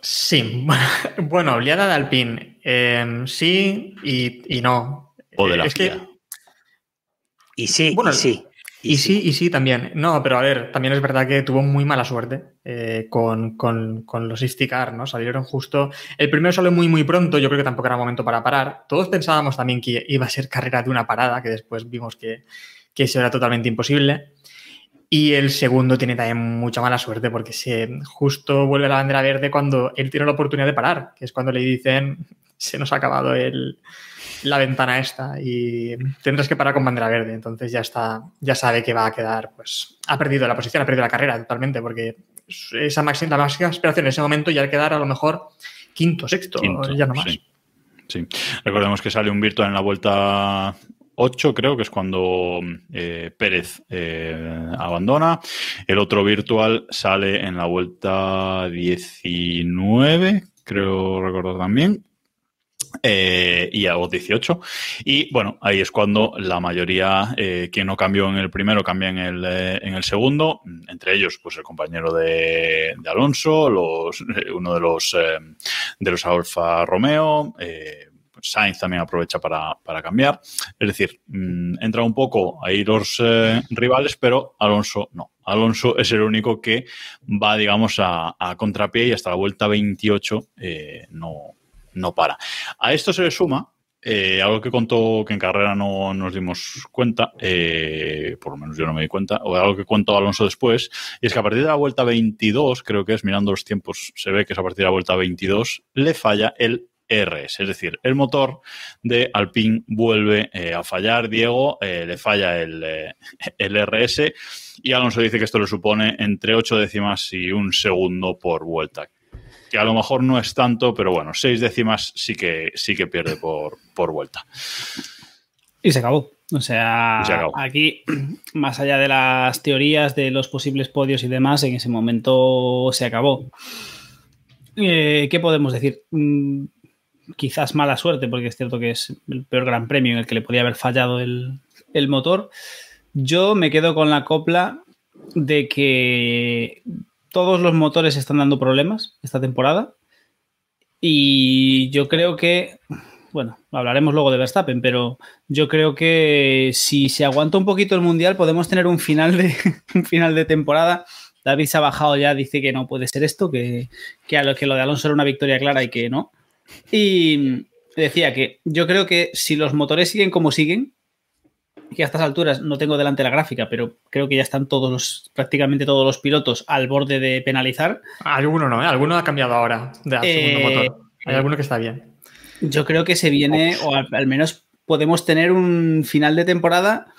[0.00, 0.66] Sí,
[1.22, 5.14] bueno, oleada de Alpine, eh, sí y, y no.
[5.36, 5.92] O de la es que.
[7.56, 8.44] Y sí, Bueno, y sí.
[8.80, 9.90] Y sí, y sí también.
[9.96, 14.02] No, pero a ver, también es verdad que tuvo muy mala suerte eh, con, con-
[14.02, 15.04] con los safety car, ¿no?
[15.04, 15.90] Salieron justo.
[16.16, 17.38] El primero salió muy, muy pronto.
[17.38, 18.84] Yo creo que tampoco era momento para parar.
[18.88, 22.44] Todos pensábamos también que iba a ser carrera de una parada, que después vimos que,
[22.94, 24.34] que eso era totalmente imposible.
[25.10, 29.50] Y el segundo tiene también mucha mala suerte porque se justo vuelve la bandera verde
[29.50, 32.26] cuando él tiene la oportunidad de parar, que es cuando le dicen
[32.58, 33.78] se nos ha acabado el,
[34.42, 37.32] la ventana esta y tendrás que parar con bandera verde.
[37.32, 40.86] Entonces ya está, ya sabe que va a quedar, pues ha perdido la posición, ha
[40.86, 42.16] perdido la carrera totalmente porque
[42.72, 45.48] esa máxima, la máxima aspiración en ese momento ya quedar a lo mejor
[45.94, 47.24] quinto, sexto, Quinto, ya no más.
[47.24, 47.42] sí.
[48.08, 48.26] Sí.
[48.64, 50.74] Recordemos que sale un virtual en la vuelta
[51.20, 52.60] 8, creo que es cuando
[52.92, 55.40] eh, Pérez eh, abandona.
[55.86, 62.04] El otro virtual sale en la vuelta 19, creo recordar también.
[63.02, 64.60] Eh, y a los 18.
[65.04, 67.34] Y bueno, ahí es cuando la mayoría,
[67.70, 70.62] quien no cambió en el primero, cambia en el, en el segundo.
[70.88, 75.16] Entre ellos, pues el compañero de, Alonso, los, uno de los,
[75.98, 77.54] de los Alfa Romeo,
[78.42, 80.40] Sainz también aprovecha para, para cambiar.
[80.78, 85.32] Es decir, mm, entra un poco ahí los eh, rivales, pero Alonso no.
[85.44, 86.84] Alonso es el único que
[87.22, 91.54] va, digamos, a, a contrapié y hasta la vuelta 28 eh, no,
[91.94, 92.36] no para.
[92.78, 96.86] A esto se le suma eh, algo que contó que en carrera no nos dimos
[96.92, 100.88] cuenta, por lo menos yo no me di cuenta, o algo que contó Alonso después,
[101.20, 104.12] y es que a partir de la vuelta 22, creo que es, mirando los tiempos,
[104.14, 107.68] se ve que es a partir de la vuelta 22, le falla el RS, es
[107.68, 108.60] decir, el motor
[109.02, 113.14] de Alpine vuelve eh, a fallar, Diego, eh, le falla el, eh,
[113.58, 114.32] el RS
[114.82, 119.08] y Alonso dice que esto le supone entre 8 décimas y un segundo por vuelta.
[119.70, 123.06] Que a lo mejor no es tanto, pero bueno, 6 décimas sí que, sí que
[123.06, 124.46] pierde por, por vuelta.
[125.82, 126.30] Y se acabó.
[126.52, 128.04] O sea, se aquí,
[128.54, 133.04] más allá de las teorías de los posibles podios y demás, en ese momento se
[133.04, 133.50] acabó.
[134.76, 136.04] Eh, ¿Qué podemos decir?
[137.36, 140.34] Quizás mala suerte, porque es cierto que es el peor gran premio en el que
[140.34, 141.60] le podía haber fallado el,
[141.92, 142.50] el motor.
[143.12, 144.82] Yo me quedo con la copla
[145.34, 146.82] de que
[147.30, 149.94] todos los motores están dando problemas esta temporada.
[151.00, 152.80] Y yo creo que,
[153.32, 158.00] bueno, hablaremos luego de Verstappen, pero yo creo que si se aguanta un poquito el
[158.00, 159.54] mundial, podemos tener un final de,
[159.94, 161.04] un final de temporada.
[161.44, 163.88] David se ha bajado ya, dice que no puede ser esto, que,
[164.26, 166.32] que, a lo, que lo de Alonso era una victoria clara y que no.
[166.90, 170.94] Y decía que yo creo que si los motores siguen como siguen,
[171.94, 174.90] que a estas alturas no tengo delante la gráfica, pero creo que ya están todos
[174.90, 178.02] los, prácticamente todos los pilotos al borde de penalizar.
[178.20, 178.86] Alguno no, ¿eh?
[178.86, 181.00] Alguno ha cambiado ahora de segundo Eh, motor.
[181.24, 182.14] Hay alguno que está bien.
[182.60, 187.12] Yo creo que se viene, o al, al menos podemos tener un final de temporada,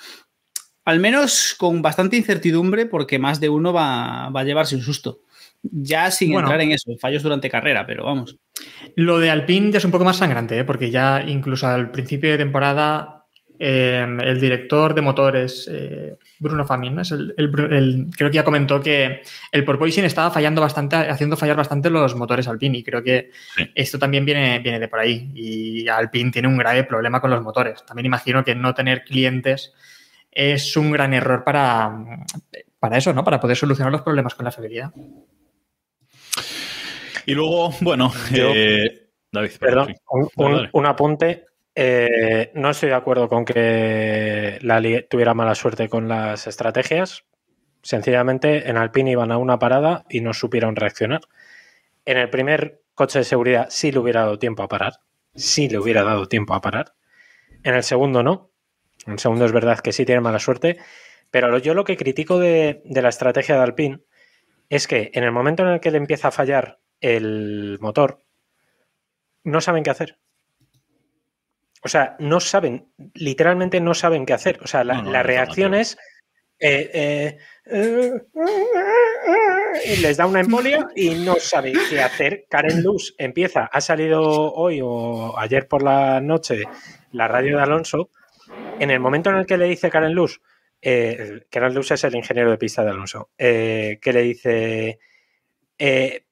[0.86, 5.22] al menos con bastante incertidumbre, porque más de uno va, va a llevarse un susto.
[5.64, 6.48] Ya sin Bueno.
[6.48, 8.38] entrar en eso, fallos durante carrera, pero vamos.
[8.96, 10.64] Lo de Alpine ya es un poco más sangrante, ¿eh?
[10.64, 13.16] porque ya incluso al principio de temporada
[13.62, 17.02] eh, el director de motores, eh, Bruno Famin, ¿no?
[17.02, 21.36] es el, el- el- creo que ya comentó que el porpoising estaba fallando bastante, haciendo
[21.36, 23.70] fallar bastante los motores Alpine y creo que Sí.
[23.76, 27.42] esto también viene, viene de por ahí y Alpine tiene un grave problema con los
[27.42, 27.86] motores.
[27.86, 29.74] También imagino que no tener clientes
[30.32, 31.92] es un gran error para,
[32.80, 33.26] para eso, ¿no?
[33.26, 34.92] Para poder solucionar los problemas con la fiabilidad.
[37.26, 39.94] Y luego, bueno, Yo- eh, David, Perdón, sí.
[40.10, 40.70] un, Dale, un- dale.
[40.74, 41.46] un apunte.
[41.76, 47.26] Eh, no estoy de acuerdo con que Lali tuviera mala suerte con las estrategias.
[47.82, 51.22] Sencillamente en Alpine iban a una parada y no supieron reaccionar.
[52.06, 54.94] En el primer coche de seguridad sí le hubiera dado tiempo a parar.
[55.36, 56.94] Sí le hubiera dado tiempo a parar.
[57.64, 58.52] En el segundo no.
[59.06, 60.78] En el segundo es verdad que sí tiene mala suerte.
[61.32, 64.00] Pero yo lo que critico de, de la estrategia de Alpine
[64.70, 68.20] es que en el momento en el que le empieza a fallar el motor,
[69.44, 70.18] no saben qué hacer.
[71.84, 74.60] O sea, no saben, literalmente no saben qué hacer.
[74.62, 75.98] O sea, la, No, no, la no, reacción es.
[76.60, 77.38] eh, eh,
[77.72, 78.12] eh,
[80.02, 82.46] les da una embolia y no sabe qué hacer.
[82.50, 84.22] Karen Luz empieza, ha salido
[84.54, 86.64] hoy o ayer por la noche
[87.12, 88.10] la radio de Alonso.
[88.80, 90.42] En el momento en el que le dice Karen Luz,
[90.82, 95.00] Karen Luz es el ingeniero de pista de Alonso, que le dice,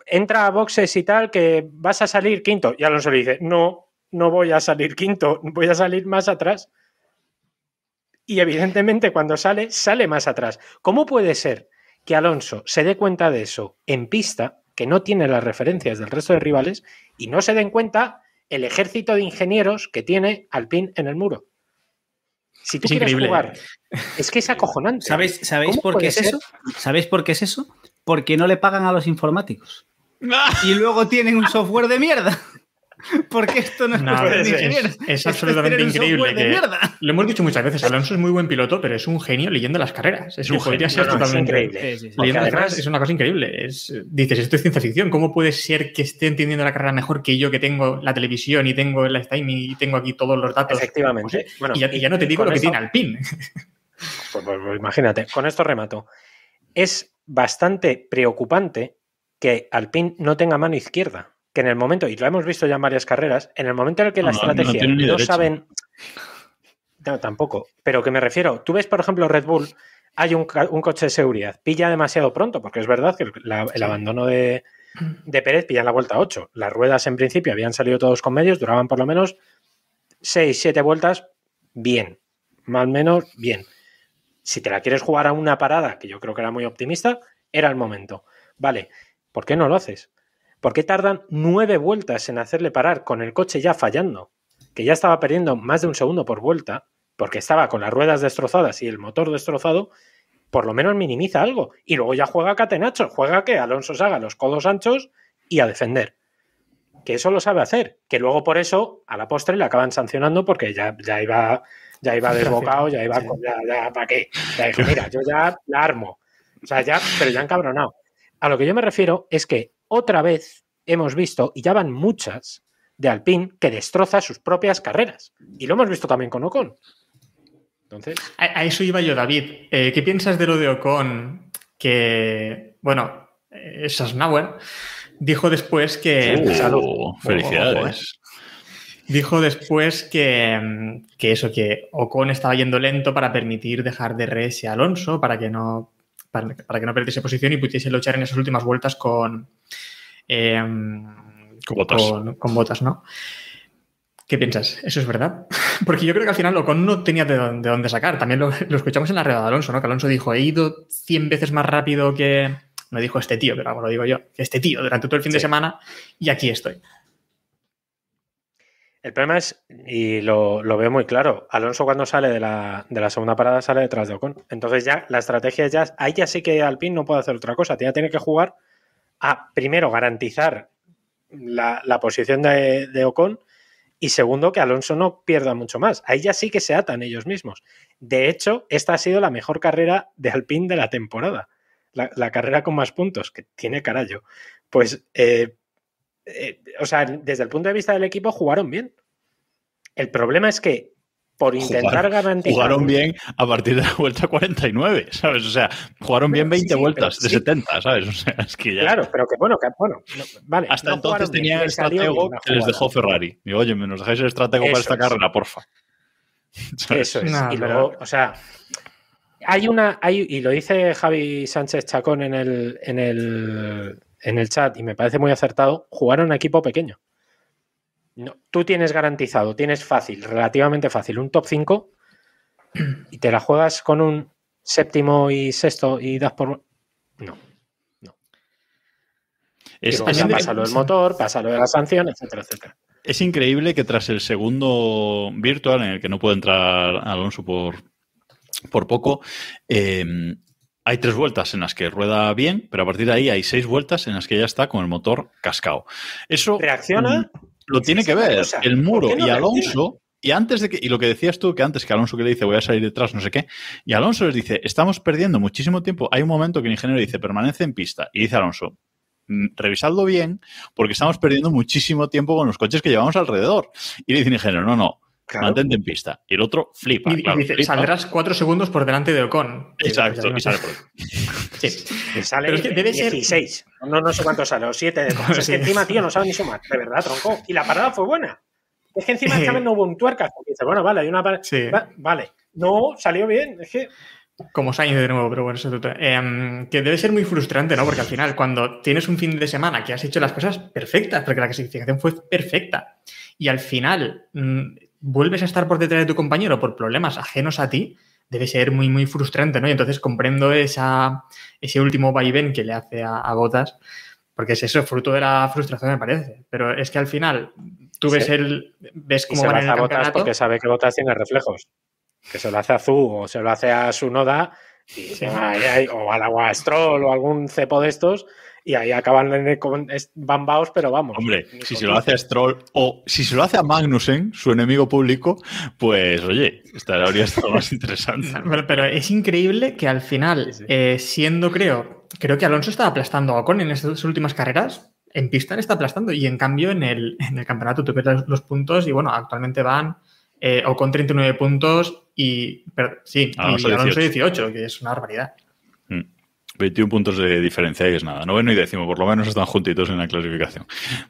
[0.09, 2.73] entra a boxes y tal, que vas a salir quinto.
[2.77, 6.69] Y Alonso le dice, no, no voy a salir quinto, voy a salir más atrás.
[8.25, 10.59] Y evidentemente cuando sale, sale más atrás.
[10.81, 11.69] ¿Cómo puede ser
[12.05, 16.09] que Alonso se dé cuenta de eso en pista, que no tiene las referencias del
[16.09, 16.83] resto de rivales,
[17.17, 21.45] y no se den cuenta el ejército de ingenieros que tiene Alpine en el muro?
[22.63, 23.27] Si tú Es quieres increíble.
[23.27, 23.53] jugar,
[24.17, 25.05] es que es acojonante.
[25.05, 26.39] ¿Sabéis, ¿sabéis ¿Cómo por qué es eso?
[26.77, 27.73] ¿Sabéis por qué es eso?
[28.03, 29.87] Porque no le pagan a los informáticos.
[30.63, 32.37] Y luego tienen un software de mierda.
[33.29, 34.47] Porque esto no es No, es,
[35.07, 36.33] es- absolutamente increíble.
[36.33, 36.59] que-
[37.01, 39.77] lo hemos dicho muchas veces, Alonso es muy buen piloto, pero es un genio leyendo
[39.77, 40.35] las carreras.
[40.39, 41.03] Es Un que podría genio.
[41.03, 41.51] ser No, no, es totalmente.
[41.51, 41.79] increíble.
[41.79, 42.15] Sí, sí, sí.
[42.15, 43.65] Porque Leyendo las además- carreras es una cosa increíble.
[43.65, 45.11] Es, dices, esto es ciencia ficción.
[45.11, 48.65] ¿Cómo puede ser que esté entendiendo la carrera mejor que yo, que tengo la televisión
[48.65, 50.79] y tengo el time y tengo aquí todos los datos?
[50.79, 51.45] Efectivamente.
[51.59, 53.19] Bueno, y, ya, y ya no te digo lo que eso- tiene Alpine.
[53.21, 56.07] Pues, pues, pues, imagínate, con esto remato.
[56.73, 58.95] Es bastante preocupante
[59.39, 61.35] que Alpine no tenga mano izquierda.
[61.53, 64.01] Que en el momento, y lo hemos visto ya en varias carreras, en el momento
[64.03, 65.65] en el que la No, estrategia no, saben.
[67.05, 67.67] No, tampoco.
[67.83, 69.67] Pero que me refiero, tú ves, por ejemplo, Red Bull,
[70.15, 74.25] hay un, coche de seguridad, pilla demasiado pronto, porque es verdad que la- el abandono
[74.25, 74.63] de,
[75.25, 76.49] de Pérez pilla en la vuelta 8.
[76.53, 79.37] Las ruedas en principio habían salido todos con medios, duraban por lo menos
[80.21, 81.27] 6, 7 vueltas,
[81.73, 82.19] bien.
[82.65, 83.65] Más o menos, bien
[84.47, 87.19] si te la quieres jugar a una parada, que yo creo que era muy optimista,
[87.51, 88.23] era el momento.
[88.57, 88.87] Vale,
[89.37, 90.09] ¿por qué no lo haces?
[90.61, 94.31] ¿Por qué tardan nueve vueltas en hacerle parar con el coche ya fallando?
[94.73, 98.21] que ya estaba perdiendo más de un segundo por vuelta, porque estaba con las ruedas
[98.21, 99.91] destrozadas y el motor destrozado,
[100.49, 101.69] por lo menos minimiza algo.
[101.85, 105.11] Y luego ya juega Catenacho, juega que Alonso se haga los codos anchos
[105.49, 106.15] y a defender.
[107.05, 107.99] Que eso lo sabe hacer.
[108.07, 111.61] Que luego por eso, a la postre, le acaban sancionando porque ya, ya iba,
[112.01, 114.31] ya iba desbocado, ya iba con, ya, ya, ¿para qué?
[114.57, 116.17] Ya dijo, mira, yo ya la armo.
[116.63, 117.93] O sea, ya, pero ya encabronado.
[118.39, 121.91] A lo que yo me refiero es que otra vez hemos visto, y ya van
[121.91, 122.63] muchas,
[122.97, 125.33] de Alpine que destroza sus propias carreras.
[125.57, 126.75] Y lo hemos visto también con Ocon.
[127.83, 128.15] Entonces.
[128.37, 129.67] A, a eso iba yo, David.
[129.71, 131.51] Eh, ¿Qué piensas de lo de Ocon?
[131.77, 134.55] Que, bueno, eh, Sasnauer
[135.19, 136.43] dijo después que.
[136.43, 137.13] Uh, salud.
[137.21, 138.19] felicidades.
[139.07, 144.65] Dijo después que, que eso, que Ocon estaba yendo lento para permitir dejar de RS
[144.65, 145.93] a Alonso, para que no,
[146.41, 149.47] para, para que no perdiese posición y pudiese luchar en esas últimas vueltas con,
[150.27, 150.61] eh,
[151.65, 152.01] Con botas.
[152.01, 153.03] con, con botas, ¿no?
[154.27, 154.79] ¿Qué piensas?
[154.83, 155.47] ¿Eso es verdad?
[155.85, 158.19] Porque yo creo que al final Ocon no tenía de dónde, de dónde sacar.
[158.19, 159.79] También lo, lo escuchamos en la rueda de Alonso, ¿no?
[159.79, 162.55] Que Alonso dijo, he ido 100 veces más rápido que...
[162.89, 164.19] No dijo este tío, pero vamos, lo digo yo.
[164.33, 165.77] Que este tío durante todo el fin de semana
[166.19, 166.81] y aquí estoy.
[169.03, 172.99] El problema es, y lo, lo veo muy claro, Alonso cuando sale de la, de
[172.99, 174.43] la segunda parada sale detrás de Ocon.
[174.49, 177.77] Entonces ya la estrategia ya, ahí ya sí que Alpine no puede hacer otra cosa.
[177.79, 178.55] Ya tiene que jugar
[179.19, 180.69] a, primero, garantizar
[181.29, 183.39] la, la posición de, de Ocon
[183.99, 186.03] y segundo, que Alonso no pierda mucho más.
[186.05, 187.63] Ahí ya sí que se atan ellos mismos.
[187.99, 191.49] De hecho, esta ha sido la mejor carrera de Alpine de la temporada.
[191.93, 194.23] La, la carrera con más puntos, que tiene carallo.
[194.69, 195.55] Pues, eh,
[196.27, 198.93] eh, o sea, desde el punto de vista del equipo, jugaron bien.
[199.95, 200.93] El problema es que
[201.37, 202.53] por intentar Jugaron- garantizar.
[202.55, 205.45] Jugaron bien a partir de la vuelta 49, ¿sabes?
[205.45, 207.35] O sea, jugaron bien 20 Sí, pero vueltas de sí.
[207.35, 208.07] 70, ¿sabes?
[208.07, 208.81] O sea, es que ya.
[208.81, 210.01] Claro, pero que bueno, que bueno.
[210.17, 213.39] no, vale, Hasta no entonces jugaron bien, tenía el estratego que les dejó Ferrari.
[213.45, 214.99] Digo, oye, ¿me nos dejáis el estratego para esta es.
[214.99, 215.61] carrera, porfa?
[216.77, 217.09] ¿Sabes?
[217.15, 217.31] Eso es.
[217.31, 218.33] No, y pero- luego, o sea,
[219.45, 224.49] hay una, hay, y lo dice Javi Sánchez Chacón en el, en el, en el
[224.49, 226.99] chat, y me parece muy acertado, jugaron a equipo pequeño.
[228.15, 231.91] No, tú tienes garantizado, tienes fácil, relativamente fácil, un top 5
[233.11, 234.31] y te la juegas con un
[234.63, 236.63] séptimo y sexto y das por.
[237.19, 237.37] No.
[239.79, 242.41] Es, Digo, es pasa, incre- pasa lo del motor, pasa lo de la sanción, etcétera,
[242.41, 242.77] etcétera.
[243.03, 247.75] es increíble que tras el segundo virtual, en el que no puede entrar Alonso por,
[248.71, 249.21] por poco,
[249.67, 250.03] eh,
[250.87, 253.65] hay tres vueltas en las que rueda bien, pero a partir de ahí hay seis
[253.65, 255.83] vueltas en las que ya está con el motor cascado.
[256.29, 257.29] Eso ¿Reacciona?
[257.33, 258.61] mm, lo tiene que ver cosa.
[258.63, 259.29] el ¿Por muro no y?
[259.29, 259.99] Alonso.
[260.21, 262.29] Y antes de que, y lo que decías tú, que antes que Alonso que le
[262.29, 263.47] dice voy a salir detrás, no sé qué,
[263.83, 266.07] y Alonso les dice, estamos perdiendo muchísimo tiempo.
[266.09, 268.07] Hay un momento que el ingeniero dice, permanece en pista.
[268.13, 268.77] Y dice Alonso,
[269.27, 270.39] "Mm, revisadlo bien,
[270.73, 273.71] porque estamos perdiendo muchísimo tiempo con los coches que llevamos alrededor.
[274.05, 275.47] Y le dice el ingeniero, no, no, Claro.
[275.47, 276.21] mantente en pista.
[276.25, 277.73] Y el otro flipa, Y, y claro, dice, flipa.
[277.75, 279.75] saldrás cuatro segundos por delante de Ocon.
[279.79, 280.69] Exacto, y sale por
[281.59, 281.85] Sí.
[282.13, 283.65] Que sale Pero es que debe ser- 16.
[283.87, 285.51] No, no sé cuánto sale, o 7 de Es Sí.
[285.51, 286.61] que encima, tío, no sabe ni sumar.
[286.69, 287.41] De verdad, tronco.
[287.47, 288.39] Y la parada fue buena.
[288.95, 290.31] Es que encima también no hubo un tuercas.
[290.35, 291.43] Porque dice, bueno, vale, hay una parada.
[291.43, 291.67] Sí.
[291.69, 292.31] Va- vale.
[292.53, 293.57] No, salió bien.
[293.61, 293.89] Es que.
[294.53, 295.93] Como Sainz de nuevo, pero bueno, eso es otro.
[295.99, 297.83] Em, que debe ser muy frustrante, ¿no?
[297.85, 301.23] Porque al final, cuando tienes un fin de semana que has hecho las cosas perfectas,
[301.23, 302.99] porque la clasificación fue perfecta,
[303.39, 307.59] y al final mm, vuelves a estar por detrás de tu compañero por problemas ajenos
[307.59, 307.97] a ti,
[308.29, 309.67] debe ser muy, muy frustrante, ¿no?
[309.67, 311.23] Y entonces comprendo esa,
[311.61, 313.77] ese último vaivén que le hace a, a Botas,
[314.33, 316.45] porque es eso, fruto de la frustración, me parece.
[316.49, 317.51] Pero es que al final
[317.99, 318.33] tú ves Sí.
[318.33, 321.67] el ves cómo van en el a Botas porque sabe que Botas tiene reflejos.
[322.31, 324.51] Que se lo hace a Zu o se lo hace a su Noda.
[324.89, 325.25] Y, Sí.
[325.25, 328.25] ay, ay, o al agua Stroll o algún cepo de estos.
[328.69, 331.15] Y ahí acaban en el- con- es- bambaos, pero vamos.
[331.17, 334.51] Hombre, si se lo hace a Stroll o si se lo hace a Magnussen, su
[334.51, 335.41] enemigo público,
[335.77, 338.27] pues oye, esta habría estado más interesante.
[338.43, 340.65] Pero, pero es increíble que al final, Sí, sí.
[340.67, 344.91] eh, siendo, creo, creo que Alonso está aplastando a Ocon en estas últimas carreras.
[345.13, 348.03] En pista le está aplastando y en cambio en el, en el campeonato tú ves
[348.27, 349.95] los, puntos y bueno, actualmente van
[350.41, 352.65] eh, Ocon 39 puntos y,
[353.05, 354.11] sí, y Alonso Alonso 18.
[354.11, 355.33] 18, que es una barbaridad.
[356.57, 356.61] Mm.
[356.61, 358.25] 21 puntos de diferencia y es nada.
[358.25, 360.65] Noveno y décimo, por lo menos están juntitos en la clasificación.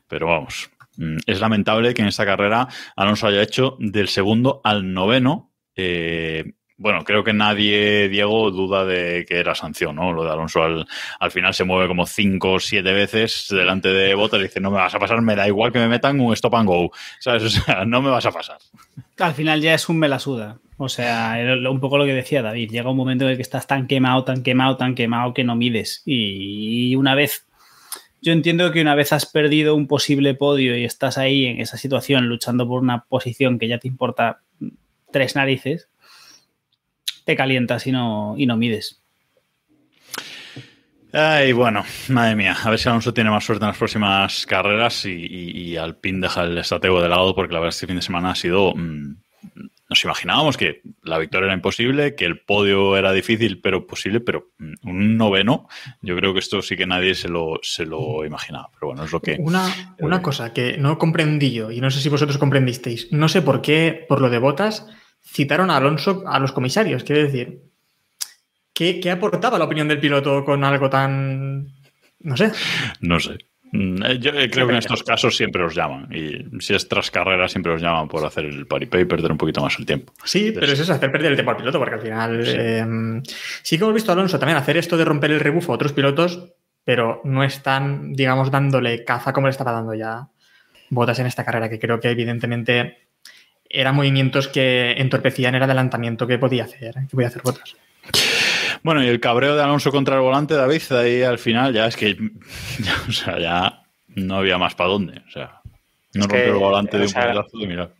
[0.07, 4.93] Pero vamos, mm, es lamentable que en esta carrera Alonso haya hecho del segundo al
[4.93, 5.51] noveno.
[5.75, 6.43] eh,
[6.79, 10.13] bueno, creo que nadie, Diego, duda de que era sanción, ¿no?
[10.13, 10.85] Lo de Alonso al,
[11.19, 14.69] al final se mueve como cinco o siete veces delante de Bottas y dice, no
[14.69, 16.91] me vas a pasar, me da igual que me metan un stop and go.
[17.87, 18.59] No me vas a pasar.
[19.17, 20.59] Al final ya es un me la suda.
[20.77, 21.37] O sea,
[21.69, 22.69] un poco lo que decía David.
[22.69, 25.55] Llega un momento en el que estás tan quemado, tan quemado, tan quemado que no
[25.55, 26.03] mides.
[26.05, 27.47] Y una vez
[28.21, 31.77] yo entiendo que una vez has perdido un posible podio y estás ahí en esa
[31.77, 34.41] situación luchando por una posición que ya te importa
[35.11, 35.89] tres narices,
[37.25, 39.01] te calientas y no, y no mides.
[41.13, 45.05] Ay, bueno, madre mía, a ver si Alonso tiene más suerte en las próximas carreras
[45.05, 48.31] y, y, y deja el estratego de lado porque la verdad este fin de semana
[48.31, 48.73] ha sido...
[48.75, 49.15] Mmm,
[49.89, 54.51] nos imaginábamos que la victoria era imposible, que el podio era difícil, pero posible, pero
[54.83, 55.67] un noveno,
[56.01, 58.69] yo creo que esto sí que nadie se lo, se lo imaginaba.
[58.73, 59.37] Pero bueno, es lo que...
[59.39, 63.41] Una, una cosa que no comprendí yo, y no sé si vosotros comprendisteis, no sé
[63.41, 64.85] por qué, por lo de botas,
[65.23, 67.03] citaron a Alonso a los comisarios.
[67.03, 67.61] Quiero decir,
[68.73, 71.67] ¿qué, qué aportaba la opinión del piloto con algo tan...
[72.19, 72.51] no sé?
[73.01, 73.37] No sé.
[73.71, 76.07] Yo creo que en estos casos siempre los llaman.
[76.11, 79.37] Y si es tras carrera, siempre los llaman por hacer el paripé y perder un
[79.37, 80.13] poquito más el tiempo.
[80.23, 82.45] Sí, Entonces, pero es eso, hacer perder el tiempo al piloto, porque al final.
[82.45, 82.55] Sí.
[82.57, 83.21] Eh,
[83.61, 85.93] sí que hemos visto a Alonso también hacer esto de romper el rebufo a otros
[85.93, 86.53] pilotos,
[86.83, 90.29] pero no están, digamos, dándole caza como le estaba dando ya
[90.89, 93.09] Botas en esta carrera, que creo que evidentemente
[93.69, 97.75] eran movimientos que entorpecían el adelantamiento que podía hacer, que podía hacer Botas.
[98.87, 101.97] Bueno, y el cabreo de Alonso contra el volante, David, ahí al final ya es
[101.97, 102.15] que
[102.79, 105.23] ya, o sea, ya no había más para dónde.
[105.27, 105.59] O sea,
[106.13, 107.93] no es que, el volante de un sea, pedazo de mirar.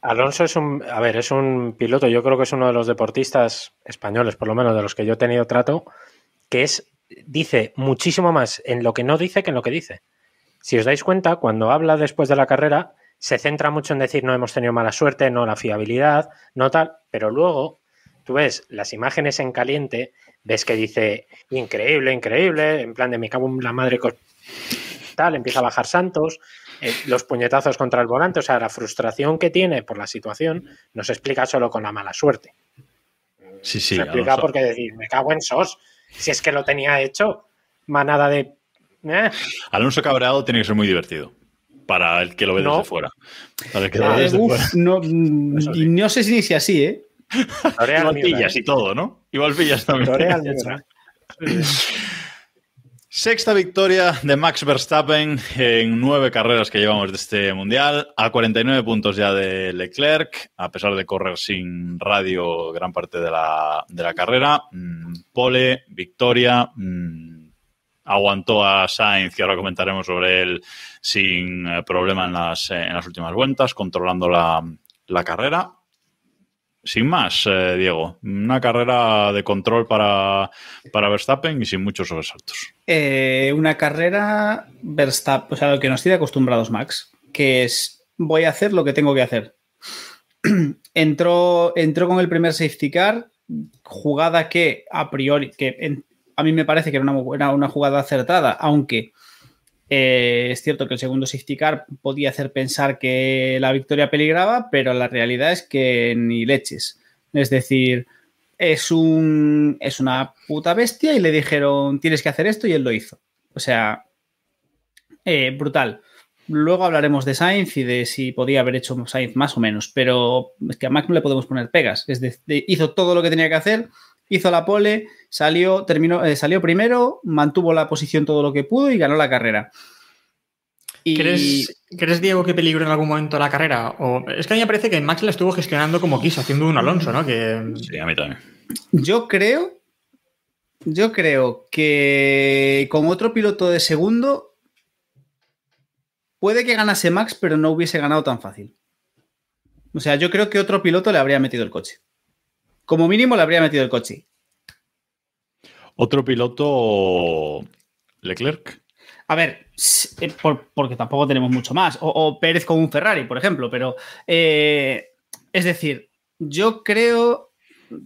[0.00, 2.86] Alonso es un, a ver, es un piloto, yo creo que es uno de los
[2.86, 5.84] deportistas españoles, por lo menos de los que yo he tenido trato,
[6.48, 6.88] que es,
[7.26, 10.02] dice muchísimo más en lo que no dice que en lo que dice.
[10.62, 14.22] Si os dais cuenta, cuando habla después de la carrera, se centra mucho en decir
[14.22, 17.80] no hemos tenido mala suerte, no la fiabilidad, no tal, pero luego
[18.28, 20.12] tú ves las imágenes en caliente,
[20.44, 23.98] ves que dice increíble, increíble, en plan de me cago en la madre
[25.14, 26.38] tal, empieza a bajar Santos,
[26.82, 30.68] eh, los puñetazos contra el volante, o sea, la frustración que tiene por la situación
[30.92, 32.52] no se explica solo con la mala suerte.
[33.62, 33.96] Sí, sí.
[33.96, 34.42] Se explica Alonso.
[34.42, 35.78] porque decir, me cago en sos,
[36.10, 37.46] si es que lo tenía hecho,
[37.86, 38.52] manada de...
[39.04, 39.30] Eh.
[39.70, 41.32] Alonso cabreado tiene que ser muy divertido.
[41.86, 42.76] Para el que lo ve No.
[42.76, 43.10] desde fuera.
[43.72, 44.64] Para el que lo ve desde uf, fuera.
[44.74, 47.07] no, y no sé si si así, ¿eh?
[47.78, 48.60] Torea al Igual Miura, pillas eh.
[48.60, 49.26] y todo, ¿no?
[49.30, 50.18] Igual pillas también.
[53.10, 58.84] Sexta victoria de Max Verstappen en nueve carreras que llevamos de este mundial, a 49
[58.84, 64.02] puntos ya de Leclerc, a pesar de correr sin radio gran parte de la, de
[64.02, 64.62] la carrera.
[64.70, 67.48] Mm, Pole, victoria, mm,
[68.04, 70.62] aguantó a Sainz, que ahora comentaremos sobre él,
[71.00, 74.62] sin eh, problema en las, eh, en las últimas vueltas, controlando la,
[75.06, 75.72] la carrera.
[76.88, 80.50] Sin más, eh, Diego, una carrera de control para,
[80.90, 82.72] para Verstappen y sin muchos sobresaltos.
[82.86, 88.44] Eh, una carrera Verstappen, o sea, lo que nos tiene acostumbrados Max, que es voy
[88.44, 89.54] a hacer lo que tengo que hacer.
[90.94, 93.28] entró, entró con el primer safety car,
[93.82, 96.02] jugada que a priori, que
[96.36, 99.12] a mí me parece que era una, era una jugada acertada, aunque
[99.90, 104.68] eh, es cierto que el segundo safety car podía hacer pensar que la victoria peligraba,
[104.70, 107.00] pero la realidad es que ni leches.
[107.32, 108.06] Es decir,
[108.58, 112.82] es, un, es una puta bestia y le dijeron tienes que hacer esto y él
[112.82, 113.20] lo hizo.
[113.54, 114.04] O sea,
[115.24, 116.02] eh, brutal.
[116.48, 120.52] Luego hablaremos de Sainz y de si podía haber hecho Sainz más o menos, pero
[120.68, 122.04] es que a Max no le podemos poner pegas.
[122.08, 123.88] Es decir, hizo todo lo que tenía que hacer,
[124.28, 128.90] hizo la pole, salió, terminó, eh, salió primero, mantuvo la posición todo lo que pudo
[128.90, 129.70] y ganó la carrera.
[131.04, 133.90] Y ¿Crees, ¿Crees, Diego, que peligro en algún momento la carrera?
[133.98, 136.68] O, es que a mí me parece que Max la estuvo gestionando como quiso, haciendo
[136.68, 137.24] un Alonso, ¿no?
[137.24, 138.38] Que, Sí, a mí también.
[138.92, 139.78] yo creo,
[140.84, 144.54] yo creo que con otro piloto de segundo
[146.38, 148.74] puede que ganase Max, pero no hubiese ganado tan fácil.
[149.94, 152.00] O sea, yo creo que otro piloto le habría metido el coche.
[152.88, 154.26] Como mínimo le habría metido el coche.
[155.96, 157.62] Otro piloto,
[158.22, 158.82] Leclerc.
[159.26, 159.66] A ver,
[160.22, 161.98] eh, por- porque tampoco tenemos mucho más.
[162.00, 163.68] O, o Pérez con un Ferrari, por ejemplo.
[163.70, 163.94] Pero,
[164.26, 165.08] eh,
[165.52, 167.52] es decir, yo creo,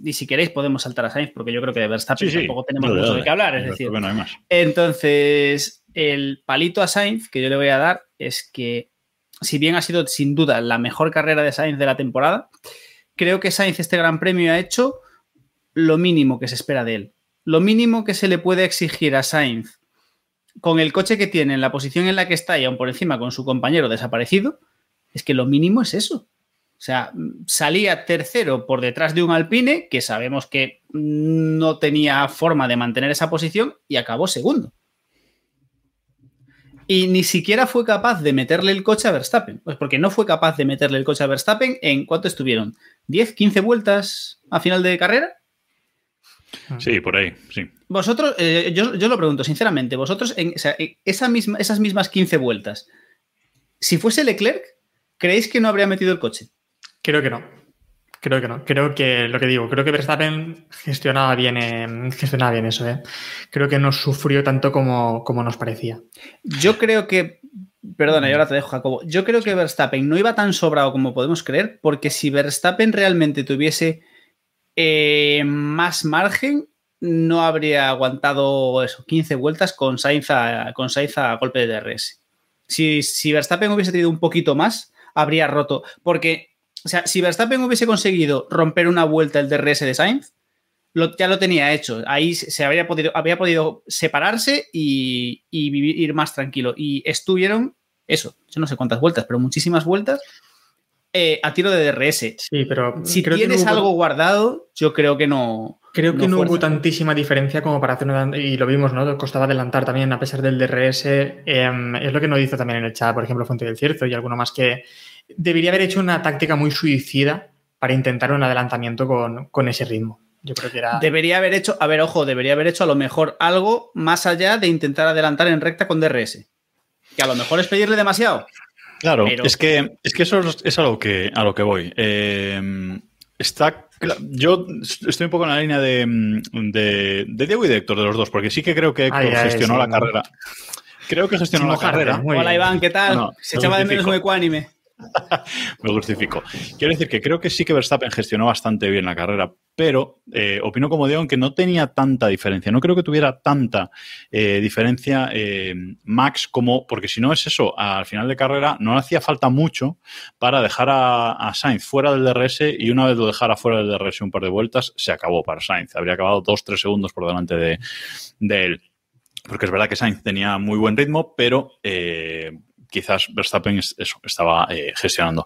[0.03, 2.39] y si queréis podemos saltar a Sainz, porque yo creo que de Verstappen Sí, sí.
[2.41, 3.55] tampoco tenemos Dale, mucho de qué hablar.
[3.55, 4.33] Es decir, no hay más.
[4.49, 8.91] Entonces, el palito a Sainz que yo le voy a dar es que,
[9.41, 12.51] si bien ha sido sin duda la mejor carrera de Sainz de la temporada,
[13.23, 14.97] creo que Sainz este gran premio ha hecho
[15.75, 17.13] lo mínimo que se espera de él.
[17.45, 19.79] Lo mínimo que se le puede exigir a Sainz
[20.61, 22.89] con el coche que tiene, en la posición en la que está y aún por
[22.89, 24.59] encima con su compañero desaparecido,
[25.13, 26.27] es que lo mínimo es eso.
[26.77, 27.13] O sea,
[27.47, 33.13] salía tercero por detrás de un Alpine que sabemos que no tenía forma de mantener
[33.13, 34.73] esa posición y acabó segundo.
[36.95, 39.63] Y ni siquiera fue capaz de meterle el coche a Verstappen.
[39.65, 42.77] Pues porque no fue capaz de meterle el coche a Verstappen en cuánto estuvieron.
[43.09, 45.39] ¿10, 15 vueltas a final de carrera?
[46.79, 47.71] Sí, por ahí, sí.
[47.89, 51.81] Vosotros, eh, yo, yo lo pregunto sinceramente, vosotros, en, o sea, en esa misma, esas
[51.81, 52.87] mismas 15 vueltas,
[53.81, 54.63] si fuese Leclerc,
[55.17, 56.49] ¿creéis que no habría metido el coche?
[57.01, 57.43] Creo que no.
[58.23, 58.65] Creo que no.
[58.65, 62.89] Creo que, lo que digo, creo que Verstappen gestionaba bien, eh, gestionaba bien eso.
[62.89, 63.03] ¿eh?
[63.51, 66.01] Creo que no sufrió tanto como, como nos parecía.
[66.45, 67.41] Yo creo que,
[67.97, 69.03] perdona, y ahora te dejo, Jacobo.
[69.05, 73.43] Yo creo que Verstappen no iba tan sobrado como podemos creer, porque si Verstappen realmente
[73.43, 74.03] tuviese
[74.77, 76.69] eh, más margen,
[77.01, 82.21] no habría aguantado eso, 15 vueltas con Sainz a, con Sainz a golpe de DRS.
[82.69, 85.83] Si, si Verstappen hubiese tenido un poquito más, habría roto.
[86.05, 86.52] Porque,
[86.85, 90.33] o sea, si Verstappen hubiese conseguido romper una vuelta el DRS de Sainz,
[90.95, 92.03] lo, ya lo tenía hecho.
[92.07, 96.75] Ahí se habría podido, había podido separarse y, y vivir, ir más tranquilo.
[96.77, 97.75] Y estuvieron,
[98.07, 100.21] eso, yo no sé cuántas vueltas, pero muchísimas vueltas
[101.15, 102.37] eh, a tiro de DRS.
[102.39, 105.79] Sí, pero Si tienes no hubo- algo guardado, yo creo que no.
[105.95, 106.53] Creo que no, fuerza.
[106.53, 109.19] hubo tantísima diferencia como para hacer una, y lo vimos, ¿no?
[109.19, 111.05] Costaba adelantar también a pesar del DRS.
[111.45, 114.07] em, es lo que nos dice también en el chat, por ejemplo, Fuente del Cierzo
[114.07, 114.85] y alguno más que
[115.37, 120.21] debería haber hecho una táctica muy suicida para intentar un adelantamiento con, con ese ritmo.
[120.43, 120.99] Yo creo que era.
[121.01, 124.57] Debería haber hecho, a ver, ojo, debería haber hecho a lo mejor algo más allá
[124.59, 126.47] de intentar adelantar en recta con DRS.
[127.17, 128.47] Que a lo mejor es pedirle demasiado.
[128.99, 131.63] Claro, Pero- es que es que eso es, es a lo que a lo que
[131.63, 131.93] voy.
[131.97, 132.99] Eh,
[133.39, 133.89] está
[134.31, 134.67] yo
[135.09, 136.05] estoy un poco en la línea de,
[136.53, 139.21] de, de Diego y de Héctor de los dos, porque sí que creo que Héctor
[139.23, 139.93] Ay, ay, gestionó sí, la no.
[139.93, 140.23] carrera.
[141.09, 142.23] Creo que gestionó la mojarte, carrera.
[142.25, 142.55] Hola.
[142.55, 143.17] Iván, ¿qué tal?
[143.17, 144.69] No, Se echaba de menos un ecuánime.
[145.83, 146.43] Me justifico.
[146.79, 150.61] Quiero decir que creo que sí que Verstappen gestionó bastante bien la carrera, pero eh,
[150.63, 152.71] opino como Diego que no tenía tanta diferencia.
[152.73, 153.91] No creo que tuviera tanta
[154.31, 155.75] eh, diferencia eh,
[156.05, 159.99] Max como, porque si no es eso, al final de carrera no hacía falta mucho
[160.39, 164.21] para dejar a, Sainz fuera del DRS y una vez lo dejara fuera del DRS
[164.23, 165.95] un par de vueltas, se acabó para Sainz.
[165.97, 167.79] Habría acabado dos, tres segundos por delante de,
[168.41, 168.81] él.
[169.49, 171.73] Porque es verdad que Sainz tenía muy buen ritmo, pero
[172.93, 175.45] quizás Verstappen es- eso, estaba eh, gestionando.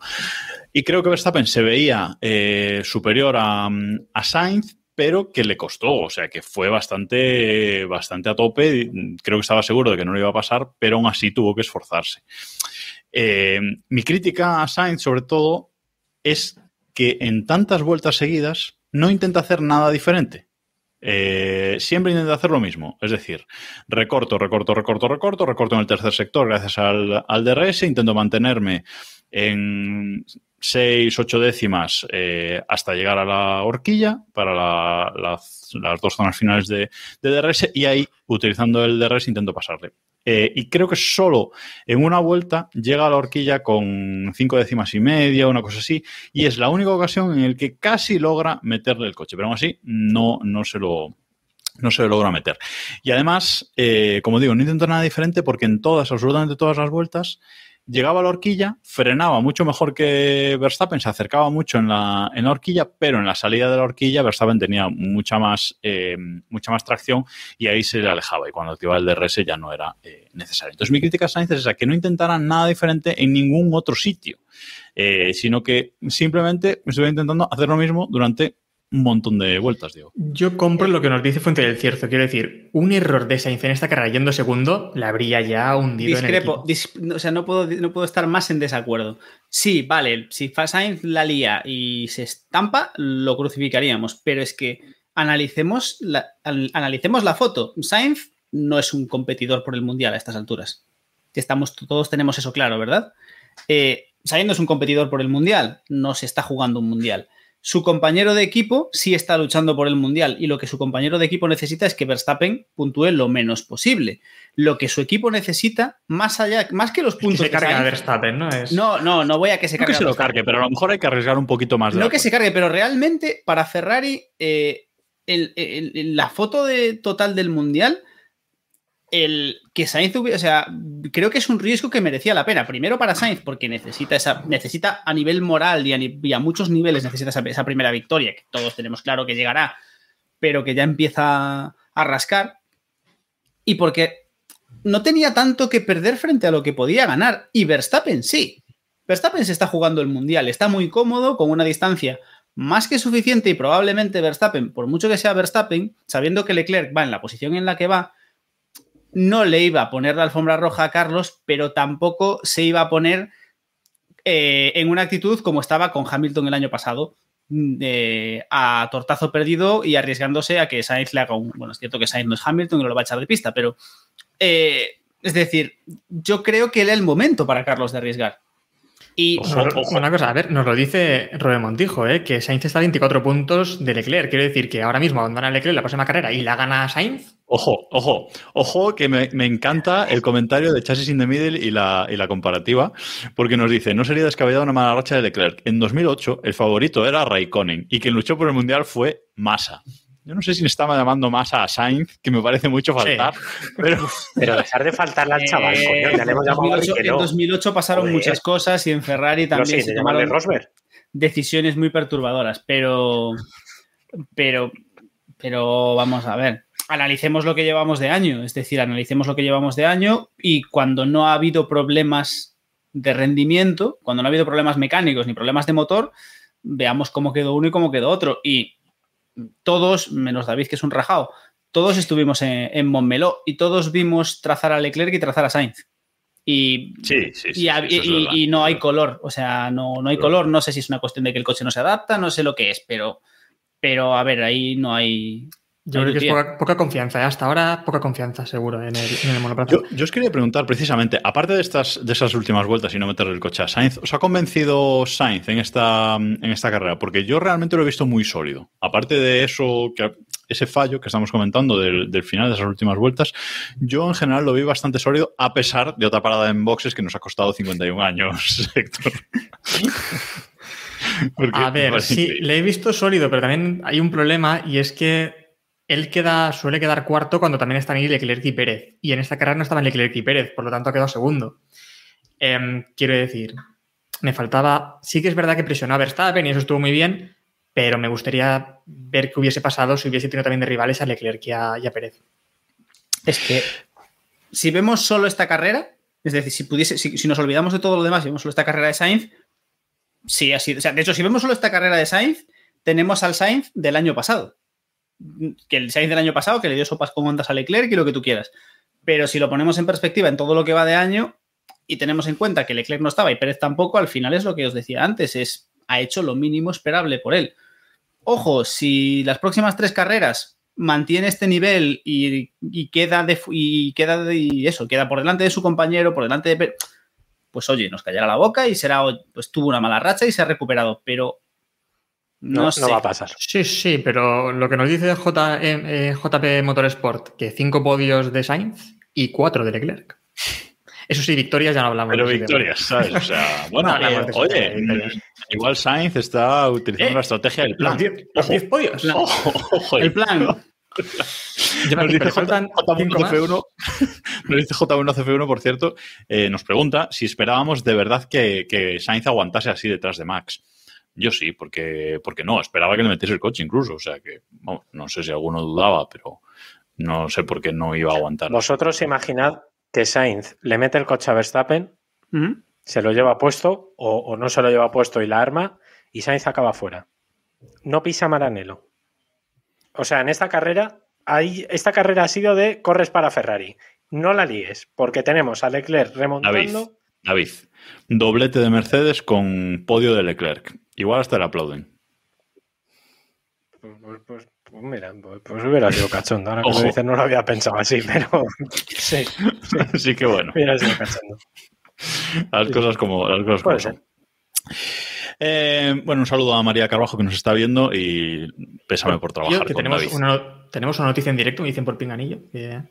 [0.73, 3.67] Y creo que Verstappen se veía eh, superior a,
[4.13, 8.91] a Sainz, pero que le costó, o sea, que fue bastante, bastante a tope.
[9.23, 11.55] Creo que estaba seguro de que no le iba a pasar, pero aún así tuvo
[11.55, 12.23] que esforzarse.
[13.13, 15.71] Eh, mi crítica a Sainz, sobre todo,
[16.23, 16.59] es
[16.95, 20.46] que en tantas vueltas seguidas no intenta hacer nada diferente.
[21.01, 23.45] Eh, siempre intenta hacer lo mismo, es decir,
[23.87, 28.85] recorto, recorto, recorto, recorto, recorto en el tercer sector gracias al, al DRS, intento mantenerme
[29.31, 30.25] en
[30.59, 36.37] 6, 8 décimas eh, hasta llegar a la horquilla para la- las, las dos zonas
[36.37, 36.89] finales de,
[37.21, 39.93] de DRS y ahí, utilizando el DRS, intento pasarle.
[40.29, 41.53] Eh, y creo que solo
[41.87, 46.03] en una vuelta llega a la horquilla con 5 décimas y media, una cosa así,
[46.33, 49.55] y es la única ocasión en la que casi logra meterle el coche, pero aún
[49.55, 51.15] así no, no se lo,
[51.79, 52.59] no se lo logra meter.
[53.05, 56.91] Y además, eh, como digo, no intento nada diferente porque en todas, absolutamente todas las
[56.91, 57.39] vueltas,
[57.87, 62.45] llegaba a la horquilla, frenaba mucho mejor que Verstappen, se acercaba mucho en la, en
[62.45, 66.17] la horquilla, pero en la salida de la horquilla Verstappen tenía mucha más, eh,
[66.49, 67.25] mucha más tracción
[67.59, 70.73] y ahí se le alejaba y cuando activaba el DRS ya no era eh, necesario.
[70.73, 73.95] Entonces mi crítica a Sainz es esa, que no intentara nada diferente en ningún otro
[73.95, 74.39] sitio,
[74.95, 78.57] eh, sino que simplemente estuve intentando hacer lo mismo durante
[78.93, 80.13] un montón de vueltas, digo.
[80.15, 82.09] Yo compro lo que nos dice Fuente del Cierzo.
[82.09, 86.11] Quiero decir, un error de Sainz en esta carrera yendo segundo le habría ya hundido
[86.19, 89.19] Discrepo, en el dis- o sea, no puedo, no puedo estar más en desacuerdo.
[89.49, 94.81] Sí, vale, si Sainz la lía y se estampa, lo crucificaríamos, pero es que
[95.15, 97.75] analicemos la, an- analicemos la foto.
[97.81, 100.85] Sainz no es un competidor por el Mundial a estas alturas.
[101.35, 103.13] Estamos, todos tenemos eso claro, ¿verdad?
[103.69, 107.29] Eh, Sainz no es un competidor por el Mundial, no se está jugando un Mundial.
[107.69, 111.19] Su compañero de equipo sí está luchando por el Mundial y lo que su compañero
[111.19, 114.21] de equipo necesita es que Verstappen puntúe lo menos posible.
[114.55, 117.71] Lo que su equipo necesita, más allá, más que los Que puntos se que carga
[117.71, 118.49] a Sainz- Verstappen, ¿no?
[118.51, 118.71] Es...
[118.71, 119.99] no, no, no voy a que se No que cargue.
[119.99, 122.09] se lo cargue, pero a lo mejor hay que arriesgar un poquito más de No
[122.09, 124.87] que se cargue, pero realmente para Ferrari, eh,
[125.27, 127.99] el- el- el- la foto de, total del Mundial,
[129.11, 130.67] el que Sainz o sea,
[131.13, 132.67] creo que es un riesgo que merecía la pena.
[132.67, 137.31] Primero para Sainz, porque necesita esa, necesita a nivel moral y a, muchos niveles necesita
[137.31, 139.77] esa primera victoria, que todos tenemos claro que llegará,
[140.41, 142.59] pero que ya empieza a rascar.
[143.65, 144.27] Y porque
[144.85, 147.49] no tenía tanto que perder frente a lo que podía ganar.
[147.53, 148.63] Y Verstappen sí.
[149.07, 152.19] Verstappen se está jugando el Mundial, está muy cómodo, con una distancia
[152.57, 157.05] más que suficiente y probablemente Verstappen, por mucho que sea Verstappen, sabiendo que Leclerc va
[157.05, 158.15] en la posición en la que va,
[159.17, 162.91] no le iba a poner la alfombra roja a Carlos, pero tampoco se iba a
[162.91, 163.31] poner
[164.27, 167.15] eh, en una actitud como estaba con Hamilton el año pasado,
[167.49, 171.51] mm, eh, a tortazo perdido y arriesgándose a que Sainz le haga un.
[171.57, 173.27] Bueno, es cierto que Sainz no es Hamilton y no lo va a echar de
[173.27, 173.79] pista, pero.
[174.39, 175.79] eh, es decir,
[176.11, 178.39] yo creo que era el momento para Carlos de arriesgar.
[179.17, 179.81] Y Ojo.
[179.93, 182.23] Una cosa, a ver, nos lo dice Robert Montijo, ¿eh?
[182.23, 184.29] que Sainz está a 24 puntos de Leclerc.
[184.29, 187.36] Quiero decir que ahora mismo abandona Leclerc la próxima carrera y la gana Sainz.
[187.49, 191.71] Ojo, ojo, ojo, que me, me encanta el comentario de Chassis in the Middle y
[191.71, 192.93] la, y la comparativa,
[193.37, 195.63] porque nos dice, no sería descabellada una mala racha de Leclerc.
[195.65, 199.83] En 2008 el favorito era Raikkonen y quien luchó por el Mundial fue Massa.
[200.25, 203.33] Yo no sé si me estaba llamando Massa a Sainz, que me parece mucho faltar,
[203.77, 206.91] pero Pero dejar de faltarle al chaval, eh, coño, ya le hemos en, llamado 2008,
[206.91, 207.19] en Riqueló.
[207.19, 208.15] 2008 pasaron Joder.
[208.17, 210.69] muchas cosas y en Ferrari No, también sí, se tomaron Rosberg.
[211.13, 213.35] decisiones muy perturbadoras, pero,
[214.35, 214.73] pero,
[215.39, 219.43] pero vamos a ver, analicemos lo que llevamos de año, es decir, analicemos lo que
[219.43, 222.57] llevamos de año y cuando no ha habido problemas
[222.93, 226.13] de rendimiento, cuando no ha habido problemas mecánicos ni problemas de motor,
[226.63, 228.41] veamos cómo quedó uno y cómo quedó otro.
[228.43, 228.77] Y
[229.63, 231.31] todos, menos David, que es un rajado,
[231.71, 235.87] todos estuvimos en, en Montmeló y todos vimos trazar a Leclerc y trazar a Sainz.
[236.49, 237.69] Y sí, sí, sí.
[237.89, 240.89] y, y no hay color, o sea, no, no hay color, no sé si es
[240.89, 243.21] una cuestión de que el coche no se adapta, no sé lo que es, pero,
[243.81, 245.51] pero a ver, ahí no hay...
[245.89, 247.21] Yo creo que es poca, poca confianza.
[247.21, 247.25] ¿eh?
[247.25, 249.71] Hasta ahora, poca confianza, seguro, en el, en el monoplaza.
[249.71, 253.07] Yo, yo os quería preguntar precisamente, aparte de estas de esas últimas vueltas y no
[253.07, 256.99] meterle el coche a Sainz, ¿os ha convencido Sainz en esta, en esta carrera?
[256.99, 258.69] Porque yo realmente lo he visto muy sólido.
[258.81, 260.13] Aparte de eso, que,
[260.49, 263.33] ese fallo que estamos comentando del, del final de esas últimas vueltas,
[263.79, 267.03] yo en general lo vi bastante sólido, a pesar de otra parada en boxes que
[267.03, 269.13] nos ha costado 51 años, Héctor.
[271.37, 274.93] Porque A ver, sí, le he visto sólido, pero también hay un problema y es
[274.93, 275.46] que
[275.89, 278.97] él queda, suele quedar cuarto cuando también están ahí Leclerc y Pérez.
[279.01, 281.61] Y en esta carrera no estaban Leclerc y Pérez, por lo tanto ha quedado segundo.
[282.39, 283.55] Em, quiero decir,
[284.21, 284.99] me faltaba.
[285.03, 287.37] Sí que es verdad que presionó a Verstappen y eso estuvo muy bien,
[287.73, 291.47] pero me gustaría ver qué hubiese pasado si hubiese tenido también de rivales a Leclerc
[291.47, 292.21] y a, y a Pérez.
[293.25, 293.63] Es que
[294.51, 298.03] si vemos solo esta carrera, es decir, si si, si nos olvidamos de todo lo
[298.03, 299.31] demás y vemos solo esta carrera de Sainz,
[300.27, 300.79] sí ha sido.
[300.79, 302.47] O sea, de hecho, si vemos solo esta carrera de Sainz,
[302.83, 304.57] tenemos al Sainz del año pasado.
[305.69, 307.97] Que el Sainz del año pasado, que le dio sopas con ondas a Leclerc y
[307.97, 308.51] lo que tú quieras.
[309.05, 311.37] Pero si lo ponemos en perspectiva en todo lo que va de año
[311.87, 314.55] y tenemos en cuenta que Leclerc no estaba y Pérez tampoco, al final es lo
[314.55, 317.55] que os decía antes, es ha hecho lo mínimo esperable por él.
[318.25, 322.51] Ojo, si las próximas tres carreras mantiene este nivel y,
[322.89, 326.55] queda de y queda de y eso, queda por delante de su compañero, por delante
[326.57, 326.75] de
[327.51, 329.03] pues oye, nos callará la boca y será,
[329.33, 331.41] pues tuvo una mala racha y se ha recuperado, pero
[332.41, 332.81] no, No, sé.
[332.83, 333.31] no va a pasar.
[333.39, 338.33] Sí, sí, pero lo que nos dice J, eh, eh, JP Motorsport, que cinco podios
[338.33, 340.17] de Sainz y cuatro de Leclerc.
[341.09, 342.13] Eso sí, victorias ya no hablamos.
[342.13, 343.13] Pero victorias, ¿sabes?
[343.15, 345.19] O sea, bueno, No eh, oye, victorias.
[345.51, 347.93] igual Sainz está utilizando Eh, la estrategia del plan.
[347.93, 349.05] Los diez- los Ojo, 10 podios.
[349.05, 350.47] ojo, ojo, El plan, me
[351.97, 353.31] Nos dice pero faltan J- cinco más.
[353.33, 353.63] J1CF1,
[354.49, 355.95] nos dice J1CF1, por cierto,
[356.29, 360.63] eh, nos pregunta si esperábamos de verdad que, que Sainz aguantase así detrás de Max.
[361.17, 363.95] Yo sí, porque, porque no, esperaba que le metiese el coche incluso.
[363.95, 366.41] O sea que, vamos, no sé si alguno dudaba, pero
[366.99, 368.51] no sé por qué no iba a aguantar.
[368.53, 369.63] Vosotros imaginad
[369.93, 371.93] que Sainz le mete el coche a Verstappen,
[372.33, 372.63] Ujú.
[372.85, 375.79] se lo lleva puesto o, o no se lo lleva puesto y la arma
[376.13, 377.07] y Sainz acaba fuera.
[377.83, 378.87] No pisa Maranelo.
[379.95, 383.77] O sea, en esta carrera, hay, esta carrera ha sido de corres para Ferrari.
[384.11, 386.93] No la líes, porque tenemos a Leclerc David, remontando.
[387.23, 387.49] David,
[388.09, 390.79] doblete de Mercedes con podio de Leclerc.
[390.97, 391.97] Igual hasta le aplauden.
[393.81, 396.51] Pues, pues- pues- pues mira, pues, pues hubiera sido cachondo.
[396.51, 398.29] Ahora que lo dices, no lo había pensado así, pero
[398.97, 399.25] sí,
[399.95, 401.39] Así que bueno, hubiera sido cachondo.
[402.51, 404.03] las cosas como, las cosas como son.
[405.39, 408.49] Eh, bueno, un saludo a María Carbajo que nos está viendo y
[408.89, 410.15] pésame por Yo, trabajar que con tenemos David.
[410.17, 412.41] una, tenemos una noticia en directo, me dicen por pinganillo.
[412.51, 412.83] que-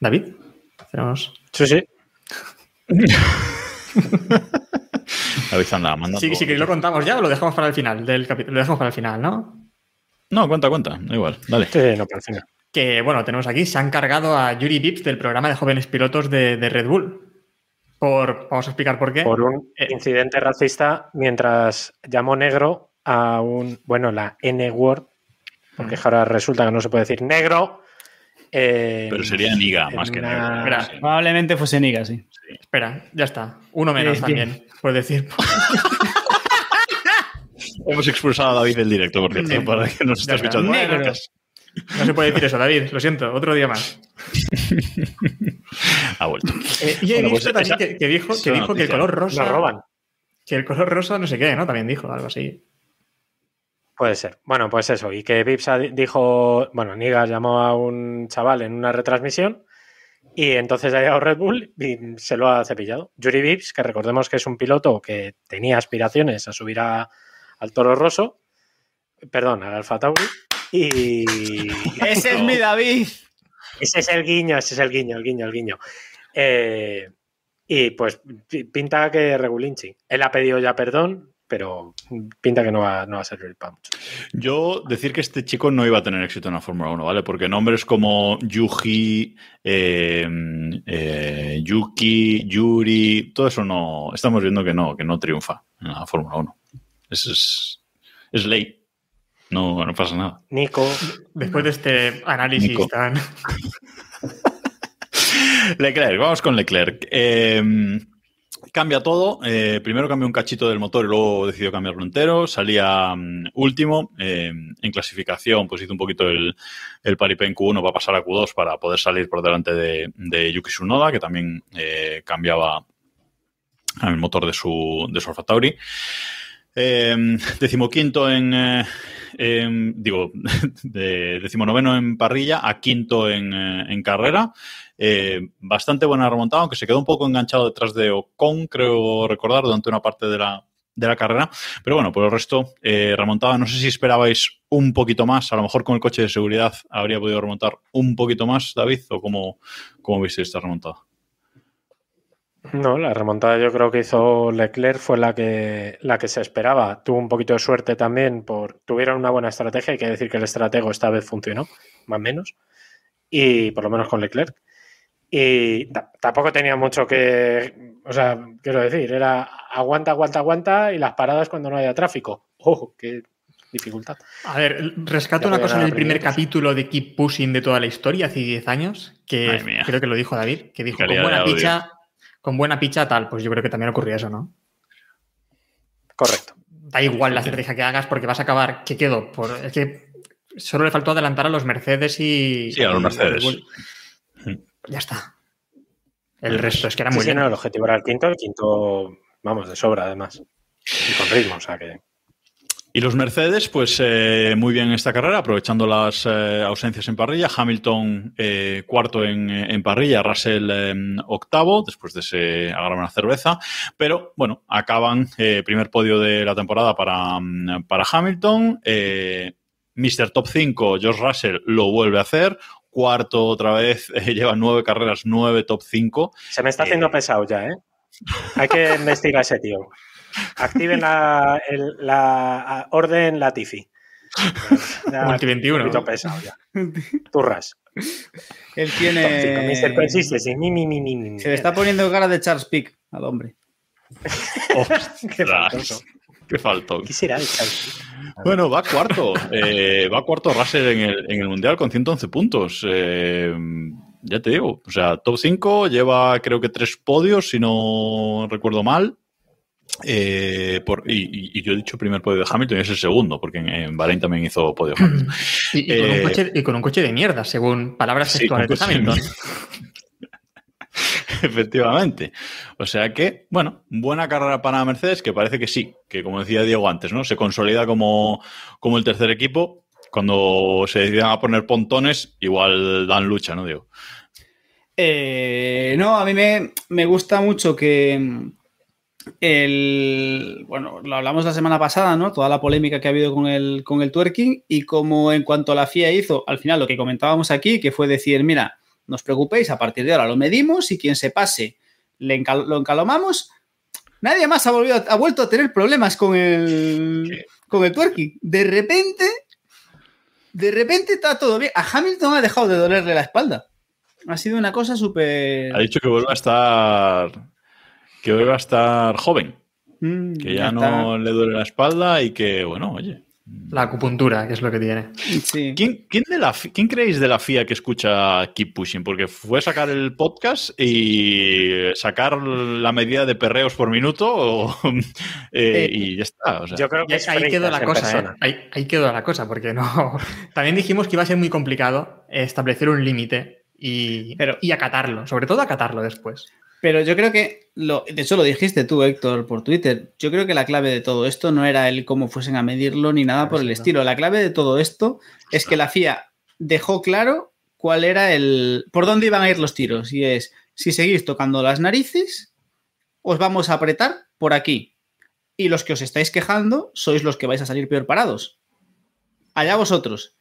[0.00, 0.32] David,
[0.90, 1.32] tenemos...
[1.52, 1.84] Sí, sí.
[5.50, 6.20] David anda mandando.
[6.20, 8.54] Sí, sí, que lo contamos ya o lo dejamos para el final del capítulo.
[8.54, 9.56] Lo dejamos para el final, ¿no?
[10.30, 10.98] No, cuenta, cuenta.
[11.00, 11.36] Da igual.
[11.48, 11.66] Dale.
[11.66, 12.42] Sí, sí, no, por el final.
[12.72, 16.30] Que bueno, tenemos aquí, se han cargado a Yuri Vips del programa de jóvenes pilotos
[16.30, 17.26] de, de Red Bull.
[17.98, 19.22] Por, vamos a explicar por qué.
[19.24, 19.88] Por un Eh.
[19.90, 25.02] incidente racista mientras llamó negro a un, bueno, la N-word,
[25.76, 27.79] porque ahora resulta que no se puede decir negro.
[28.52, 30.92] Eh, Pero sería Niga más que una- Sí.
[31.00, 32.26] probablemente fuese Niga, sí.
[32.60, 33.58] Espera, ya está.
[33.72, 35.28] Uno menos Eh, también, por decir.
[37.86, 40.34] Hemos expulsado a David del directo, por cierto, para que nos está.
[40.36, 40.70] escuchando.
[40.72, 41.12] Negro.
[41.98, 42.90] No se puede decir eso, David.
[42.92, 44.00] Lo siento, otro día más.
[46.18, 46.52] Ha vuelto.
[46.82, 48.88] Eh, y he Bueno, visto pues también esa- que, que dijo, que, dijo que el
[48.90, 49.42] color rosa.
[49.44, 49.80] Nos roban.
[50.44, 51.64] Que el color rosa no sé qué, ¿no?
[51.66, 52.64] También dijo algo así.
[54.00, 54.38] Puede ser.
[54.44, 55.12] Bueno, pues eso.
[55.12, 59.66] Y que Vips dijo, bueno, Nigas llamó a un chaval en una retransmisión
[60.34, 63.12] y entonces ha llegado Red Bull y se lo ha cepillado.
[63.18, 67.10] Yuri Vips, que recordemos que es un piloto que tenía aspiraciones a subir a-
[67.58, 68.40] al Toro Rosso,
[69.30, 70.22] perdón, al Alfa Tauri,
[70.72, 71.66] y...
[72.02, 73.06] Ese es mi David.
[73.80, 75.78] Ese es el guiño, ese es el guiño, el guiño, el guiño.
[76.32, 77.06] Eh,
[77.66, 79.94] y pues pi- pinta que Regulinchi.
[80.08, 81.94] Él ha pedido ya perdón, pero
[82.40, 83.90] pinta que no va, no va a servir para mucho.
[84.32, 87.24] Yo decir que este chico no iba a tener éxito en la Fórmula 1, ¿vale?
[87.24, 89.34] Porque nombres como Yuji,
[89.64, 90.28] eh,
[90.86, 94.10] eh, Yuki, Yuri, todo eso no.
[94.14, 96.56] Estamos viendo que no, que no triunfa en la Fórmula 1.
[97.10, 97.82] Es, es,
[98.30, 98.84] es ley.
[99.50, 100.42] No, no pasa nada.
[100.50, 100.88] Nico,
[101.34, 102.86] Después de este análisis Nico.
[102.86, 103.14] tan.
[105.78, 107.08] Leclerc, vamos con Leclerc.
[107.10, 108.00] Eh,
[108.72, 109.40] cambia todo.
[109.44, 112.46] Eh, primero cambió un cachito del motor y luego decidió cambiarlo entero.
[112.46, 114.10] Salía mm, último.
[114.18, 114.52] Eh,
[114.82, 116.54] en clasificación, pues hizo un poquito el,
[117.02, 120.52] el paripé en Q1 para pasar a Q2 para poder salir por delante de, de
[120.52, 122.84] Yuki Tsunoda, que también eh, cambiaba
[124.02, 125.74] el motor de su, de su Alfa Tauri.
[126.74, 127.16] Eh,
[127.58, 128.54] decimoquinto en,
[129.36, 130.30] en- digo,
[130.84, 134.52] de decimonoveno en parrilla a quinto en, en carrera.
[135.02, 139.64] Eh, bastante buena remontada, aunque se quedó un poco enganchado detrás de Ocon, creo recordar,
[139.64, 141.50] durante una parte de la, de la carrera.
[141.82, 143.56] Pero bueno, por el resto, eh, remontada.
[143.56, 145.54] No sé si esperabais un poquito más.
[145.54, 149.00] A lo mejor con el coche de seguridad habría podido remontar un poquito más, David,
[149.08, 149.58] o cómo,
[150.02, 150.96] cómo viste esta remontada.
[152.74, 157.02] no, la remontada yo creo que hizo Leclerc fue la que, la que se esperaba.
[157.02, 159.92] Tuvo un poquito de suerte también, por tuvieron una buena estrategia.
[159.92, 161.66] Hay que decir que el estratego esta vez funcionó,
[162.06, 162.54] más o menos,
[163.30, 164.54] y por lo menos con Leclerc.
[165.30, 170.98] Y ta- tampoco tenía mucho que, o sea, quiero decir, era aguanta, aguanta, aguanta y
[170.98, 172.46] las paradas cuando no haya tráfico.
[172.58, 173.22] ¡Oh, qué
[173.72, 174.16] dificultad!
[174.44, 177.78] A ver, rescato Ya una cosa dar del primer capítulo de Keep Pushing de toda
[177.78, 179.46] la historia, hace 10 años, que
[179.86, 181.90] creo que lo dijo David, que dijo con buena picha,
[182.40, 184.52] con buena picha tal, pues yo creo que también ocurría eso, ¿no?
[186.16, 186.54] Correcto.
[186.68, 189.30] Da igual la estrategia que hagas porque vas a acabar, ¿qué quedó?
[189.30, 190.10] Por, es que
[190.56, 192.72] solo le faltó adelantar a los Mercedes y...
[192.72, 193.44] Sí, a los y- Mercedes.
[194.90, 195.36] Ya está.
[196.40, 197.46] El resto es que era Sí, muy sí, no, lento.
[197.48, 200.42] el objetivo era el quinto, el quinto, vamos, de sobra además.
[200.42, 202.00] Y con ritmo, o sea que.
[202.92, 207.14] Y los Mercedes, pues eh, muy bien en esta carrera, aprovechando las eh, ausencias en
[207.14, 207.48] parrilla.
[207.56, 210.94] Hamilton eh, cuarto en, en parrilla, Russell eh,
[211.28, 213.60] octavo, después de ese agarrar una cerveza.
[213.96, 218.80] Pero bueno, acaban eh, primer podio de la temporada para, mm, para Hamilton.
[218.82, 219.52] Eh,
[219.94, 220.30] Mr.
[220.30, 222.58] Top 5, George Russell lo vuelve a hacer.
[222.90, 226.32] Cuarto otra vez, eh, lleva nueve carreras, nueve top 5.
[226.50, 226.86] Se me está Eh.
[226.86, 227.74] haciendo pesado ya, ¿eh?
[228.56, 229.78] Hay que investigar a ese tío.
[230.56, 233.88] Activen la, el- la orden Latifi.
[235.26, 235.76] Multi 21.
[235.84, 236.56] Un poquito pesado ya.
[237.32, 237.76] Turras.
[238.76, 239.66] Él tiene.
[240.56, 241.40] Mi, mi, mi.
[241.40, 243.56] Se le está poniendo cara de Charles Pick al hombre.
[245.36, 246.00] Qué faltoso.
[246.48, 247.02] Qué faltó.
[247.02, 248.04] ¿Qué será el Chelsea?
[248.44, 249.34] Bueno, va cuarto.
[249.52, 252.84] Eh, va cuarto Russell en el, en el Mundial con 111 puntos.
[252.88, 253.54] Eh,
[254.22, 258.82] ya te digo, o sea, top 5, lleva creo que tres podios, si no recuerdo
[258.82, 259.16] mal.
[260.04, 263.40] Eh, por, y, y- yo he dicho primer podio de Hamilton y es el segundo,
[263.40, 265.28] porque en, en Bahrein también hizo podio Hamilton.
[265.72, 268.68] Y, y con Eh, un coche, y con un coche de mierda, según palabras textuales
[268.68, 269.18] de Hamilton.
[271.42, 272.32] Efectivamente.
[272.78, 276.62] O sea que, bueno, buena carrera para Mercedes, que parece que sí, que como decía
[276.62, 277.24] Diego antes, ¿no?
[277.24, 278.42] Se consolida como,
[278.78, 279.84] como el tercer equipo.
[280.10, 283.86] Cuando se decidan a poner pontones, igual dan lucha, ¿no, Diego?
[284.96, 288.52] Eh, no, a mí me, me gusta mucho que mm,
[289.40, 290.64] el.
[290.66, 292.32] Bueno, lo hablamos la semana pasada, ¿no?
[292.32, 295.70] Toda la polémica que ha habido con el, con el twerking y como en cuanto
[295.70, 298.79] a la FIA hizo, al final lo que comentábamos aquí, que fue decir, mira,
[299.10, 301.76] no os preocupéis, a partir de ahora lo medimos y quien se pase
[302.18, 303.50] le encal- lo encalomamos.
[304.22, 308.38] Nadie más ha, volvido, ha vuelto a tener problemas con el, con el twerking.
[308.40, 309.24] De repente,
[310.52, 311.72] de repente está todo bien.
[311.74, 313.66] A Hamilton ha dejado de dolerle la espalda.
[314.28, 315.74] Ha sido una cosa súper...
[315.74, 317.30] Ha dicho que vuelva a estar.
[318.22, 319.56] Que vuelva a estar joven.
[320.00, 323.24] Mm, Que ya, no le duele la espalda y que, bueno, oye.
[323.70, 325.08] La acupuntura, que es lo que tiene.
[325.42, 325.74] Sí.
[325.76, 329.02] ¿Quién, quién, de la, ¿Quién creéis de la FIA que escucha Keep Pushing?
[329.04, 334.76] Porque fue a sacar el podcast y sacar la medida de perreos por minuto o-
[335.52, 336.60] eh, y ya está.
[336.62, 336.76] o sea.
[336.76, 338.30] Yo creo que es ahí quedó la cosa, persona.
[338.32, 338.36] ¿eh?
[338.40, 340.16] Ahí, ahí quedó la cosa, porque no.
[340.54, 345.26] También dijimos que iba a ser muy complicado establecer un límite y, Pero- y acatarlo,
[345.26, 346.46] sobre todo acatarlo después.
[346.82, 350.46] Pero yo creo que, lo, de hecho lo dijiste tú, Héctor, por Twitter, yo creo
[350.46, 353.48] que la clave de todo esto no era el cómo fuesen a medirlo ni nada
[353.50, 354.02] por el estilo.
[354.04, 355.20] La clave de todo esto
[355.50, 358.86] es que la FIA dejó claro cuál era el...
[358.92, 360.12] por dónde iban a ir los tiros.
[360.12, 362.54] Y es, si seguís tocando las narices,
[363.22, 364.96] os vamos a apretar por aquí.
[365.58, 368.58] Y los que os estáis quejando sois los que vais a salir peor parados.
[369.54, 370.34] Allá vosotros.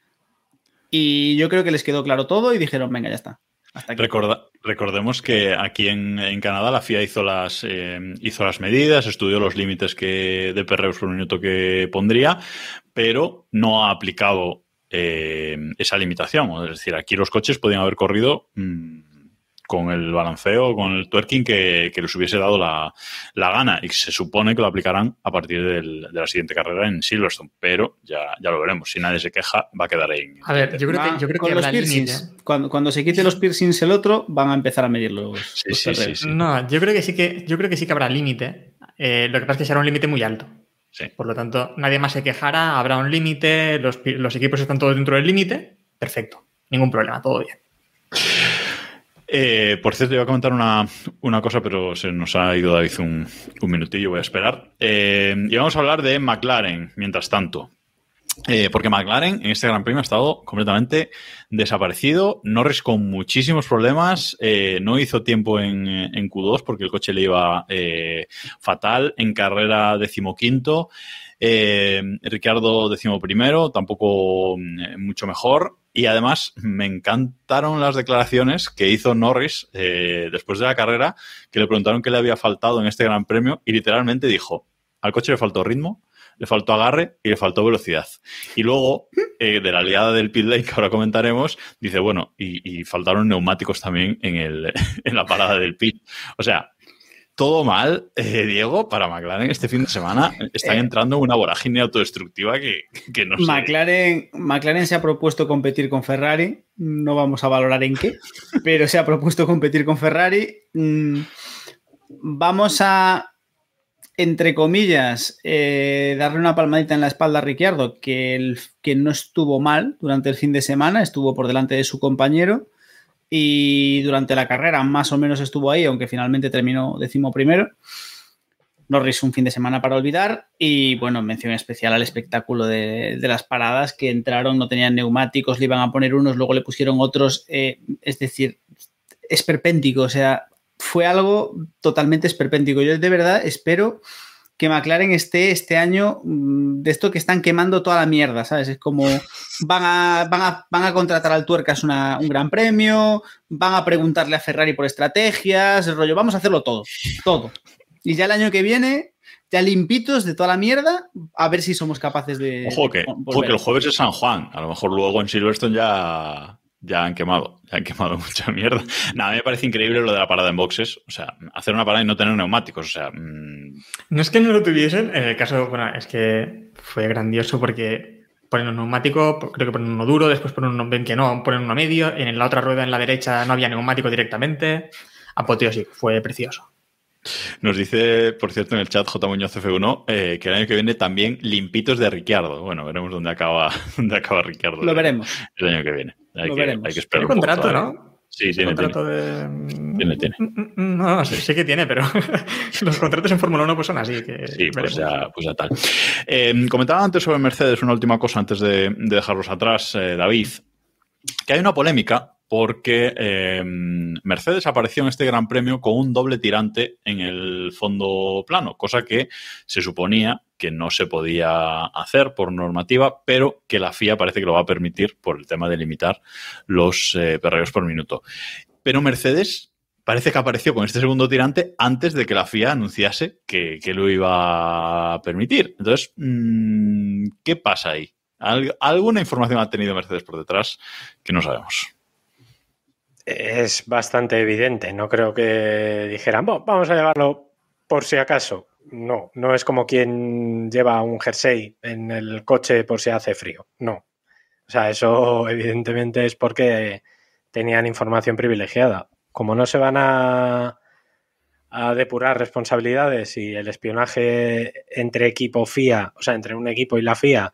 [0.90, 3.42] Y yo creo que les quedó claro todo y dijeron, venga, ya está.
[3.74, 4.02] Hasta aquí.
[4.02, 9.08] Recorda- recordemos que aquí en, en Canadá la FIA hizo las, eh, hizo las medidas,
[9.08, 12.40] estudió los límites que, de perreos por minuto que pondría,
[12.94, 16.52] pero no ha aplicado eh, esa limitación.
[16.66, 19.09] Es decir, aquí los coches podían haber corrido mm,
[19.70, 22.92] con el balanceo, con el twerking que, que les hubiese dado la,
[23.36, 26.88] la gana y se supone que lo aplicarán a partir del- de la siguiente carrera
[26.88, 28.90] en Silverstone, pero ya, ya lo veremos.
[28.92, 30.22] Si nadie se queja, va a quedar ahí.
[30.22, 32.20] en- A ver, yo creo que, yo creo con que los piercings.
[32.22, 32.44] límite.
[32.44, 35.70] Cuando, cuando se quite los piercings el otro, van a empezar a medir los, Sí,
[35.70, 36.20] los sí, sí, perreos.
[36.22, 36.28] sí.
[36.32, 38.74] No, yo creo que sí que, yo creo que sí que habrá límite.
[38.98, 40.48] Eh, lo que pasa es que será un límite muy alto.
[40.90, 41.06] Sí.
[41.16, 44.80] Por lo tanto, nadie más se quejará, habrá un límite, los, pi- los equipos están
[44.80, 45.78] todos dentro del límite.
[46.00, 46.44] Perfecto.
[46.72, 47.56] Ningún problema, todo bien.
[49.32, 50.88] Eh, por cierto, iba a comentar una,
[51.22, 53.28] una cosa, pero se nos ha ido David un,
[53.62, 54.72] un minutillo, voy a esperar.
[54.80, 57.70] Eh, y vamos a hablar de McLaren, mientras tanto.
[58.48, 61.12] Eh, porque McLaren en este Gran Premio ha estado completamente
[61.50, 62.42] desaparecido.
[62.44, 64.36] Norris con muchísimos problemas.
[64.40, 67.66] eh, no hizo tiempo en, en Q2 porque el coche le iba
[68.60, 69.14] fatal.
[69.18, 70.90] En carrera decimoquinto.
[71.40, 75.79] Ricardo decimoprimero, tampoco mm, mucho mejor.
[75.94, 81.16] Y además me encantaron las declaraciones que hizo Norris eh, después de la carrera,
[81.52, 84.68] que le preguntaron qué le había faltado en este Gran Premio y literalmente dijo,
[85.02, 86.04] al coche le faltó ritmo,
[86.38, 88.08] le faltó agarre y le faltó velocidad.
[88.56, 89.10] Y luego,
[89.40, 93.28] eh, de la liada del pit lane que ahora comentaremos, dice, bueno, y, y faltaron
[93.28, 94.74] neumáticos también en, el,
[95.04, 96.02] en la parada del pit.
[96.38, 96.72] O sea,
[97.40, 100.34] todo mal, eh, Diego, para McLaren este fin de semana.
[100.52, 100.82] Están Eh.
[100.82, 102.82] entrando en una vorágine autodestructiva que,
[103.14, 103.46] que no sé.
[103.46, 106.66] McLaren, McLaren se ha propuesto competir con Ferrari.
[106.76, 108.14] No vamos a valorar en qué,
[108.66, 110.54] pero se ha propuesto competir con Ferrari.
[110.74, 111.22] Mm,
[112.22, 113.32] Vamos a,
[114.18, 119.12] entre comillas, eh, darle una palmadita en la espalda a Ricciardo, que, el- que no
[119.12, 122.68] estuvo mal durante el fin de semana, estuvo por delante de su compañero
[123.30, 127.70] y durante la carrera más o menos estuvo ahí, aunque finalmente terminó décimo primero.
[128.88, 133.28] Norris un fin de semana para olvidar y bueno, mención especial al espectáculo de, de
[133.28, 136.98] las paradas que entraron, no tenían neumáticos, le iban a poner unos, luego le pusieron
[137.00, 138.60] otros, eh, es decir,
[139.30, 140.48] esperpéntico, o sea,
[140.80, 142.82] fue algo totalmente esperpéntico.
[142.82, 144.02] Yo de verdad espero
[144.60, 148.68] que McLaren esté este año mm, de esto que están quemando toda la mierda, ¿sabes?
[148.68, 149.06] Es como
[149.62, 153.86] van a, van a, van a contratar al Tuercas una- un gran premio, van a
[153.86, 156.84] preguntarle a Ferrari por estrategias, el rollo, vamos a hacerlo todo,
[157.24, 157.52] todo.
[158.04, 159.14] Y ya el año que viene,
[159.50, 162.68] ya limpitos de toda la mierda, a ver si somos capaces de...
[162.72, 164.50] Ojo que, ojo que el jueves es San Juan.
[164.54, 167.60] A lo mejor luego en Silverstone ya, ya han quemado.
[167.72, 168.82] Ya han quemado mucha mierda.
[169.16, 171.00] Nada, a mí me parece increíble lo de la parada en boxes.
[171.08, 172.88] O sea, hacer una parada y no tener neumáticos.
[172.88, 173.59] O sea, mm,
[174.10, 178.24] No es que no lo tuviesen, en el caso, bueno, es que fue grandioso porque
[178.50, 181.62] ponen un neumático, creo que ponen uno duro, después ponen uno, ven que no, ponen
[181.62, 184.90] uno medio, en la otra rueda en la derecha no había neumático directamente.
[185.36, 186.72] Apoteósico, fue precioso.
[187.62, 189.28] nos dice, por cierto, en el chat J.
[189.28, 192.64] Muñoz F1 eh, que el año que viene también limpitos de Ricciardo.
[192.64, 194.84] Bueno, veremos dónde acaba, dónde acaba Ricciardo.
[194.84, 195.30] Lo veremos.
[195.56, 196.16] El año que viene.
[196.36, 196.86] Hay, Lo que, veremos.
[196.88, 197.26] hay que esperar.
[197.26, 197.72] Un contrato.
[197.72, 198.09] ¿no?
[198.30, 199.22] Sí, tiene, contrato tiene.
[199.22, 199.96] de.
[199.98, 200.36] Tiene, tiene.
[200.76, 202.04] No, no, sé, sé que tiene, pero
[202.82, 204.24] los contratos en Fórmula 1 pues son así.
[204.24, 205.70] Que Sí, pues ya, pues ya tal.
[206.28, 210.48] Eh, comentaba antes sobre Mercedes una última cosa antes de, de dejarlos atrás, eh, David,
[211.46, 213.62] que hay una polémica porque eh,
[214.24, 219.04] Mercedes apareció en este Gran Premio con un doble tirante en el fondo plano, cosa
[219.06, 219.30] que
[219.66, 224.46] se suponía que no se podía hacer por normativa, pero que la FIA parece que
[224.46, 226.22] lo va a permitir por el tema de limitar
[226.66, 228.24] los eh, perreos por minuto.
[228.84, 229.72] Pero Mercedes
[230.04, 234.10] parece que apareció con este segundo tirante antes de que la FIA anunciase que, lo
[234.10, 235.76] iba a permitir.
[235.78, 238.12] Entonces, mm, ¿qué pasa ahí?
[238.40, 240.80] ¿Al- ¿Alguna información ha tenido Mercedes por detrás
[241.24, 241.90] que no sabemos?
[243.30, 244.92] Es bastante evidente.
[244.94, 247.52] No creo que dijeran, "Bo, vamos a llevarlo
[247.88, 248.68] por si acaso.
[248.92, 253.68] No, no es como quien lleva un jersey en el coche por si hace frío.
[253.80, 254.06] No.
[254.68, 257.04] O sea, eso evidentemente es porque
[257.52, 259.10] tenían información privilegiada.
[259.32, 260.80] Como no se van a,
[261.70, 267.02] a depurar responsabilidades y el espionaje entre equipo FIA, o sea, entre un equipo y
[267.04, 267.54] la FIA,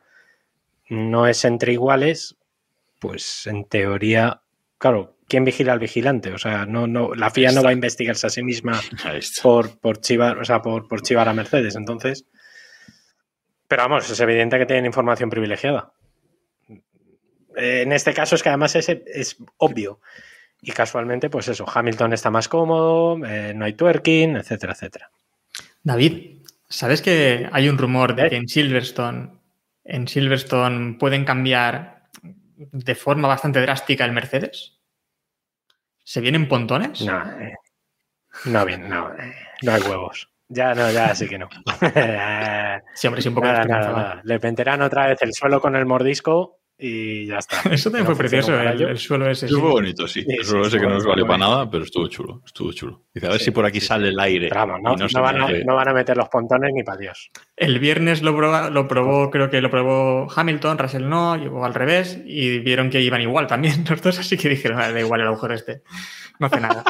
[0.90, 2.38] no es entre iguales,
[3.00, 4.42] pues en teoría,
[4.78, 6.32] claro, ¿quién vigila al vigilante?
[6.34, 8.80] O sea, no, no, la FIA no va a investigarse a sí misma
[9.44, 11.76] por, por chivar, o sea, por, por chivar a Mercedes.
[11.76, 12.26] Entonces,
[13.68, 15.92] pero vamos, es evidente que tienen información privilegiada.
[17.56, 20.00] En este caso es que además es, es obvio.
[20.62, 25.12] Y casualmente, pues eso, Hamilton está más cómodo, eh, no hay twerking, etcétera, etcétera.
[25.84, 29.32] David, ¿sabes que hay un rumor de que en Silverstone,
[29.84, 32.10] en Silverstone pueden cambiar
[32.58, 34.75] de forma bastante drástica el Mercedes?
[36.06, 37.02] ¿Se vienen pontones?
[37.02, 37.56] No, eh,
[38.46, 39.34] no bien, no, eh,
[39.64, 40.30] no hay huevos.
[40.48, 41.50] Ya no, ya sí que no.
[43.08, 44.22] Hombre, sí, un poco nada, nada, nada.
[44.24, 47.62] Le penterán otra vez el suelo con el mordisco y ya está.
[47.72, 49.46] Eso también No fue precioso, el, el suelo ese.
[49.46, 49.74] Estuvo sí.
[49.74, 50.22] bonito, sí.
[50.22, 52.42] Sí, sí, Eso sé que no nos valió para nada, pero estuvo chulo.
[52.46, 53.04] Estuvo chulo.
[53.14, 54.50] Dice, a ver Sí, si por aquí sí, sale el aire.
[54.50, 54.82] Pero vamos,
[55.14, 57.32] no, van a, no van a meter los pontones ni para Dios.
[57.56, 61.74] El viernes lo, proba- lo probó, creo que lo probó Hamilton, Russell no, llegó al
[61.74, 65.22] revés y vieron que iban igual también los dos, así que dijeron, "Ah, da igual
[65.22, 65.82] el agujero este,
[66.40, 66.84] no hace nada.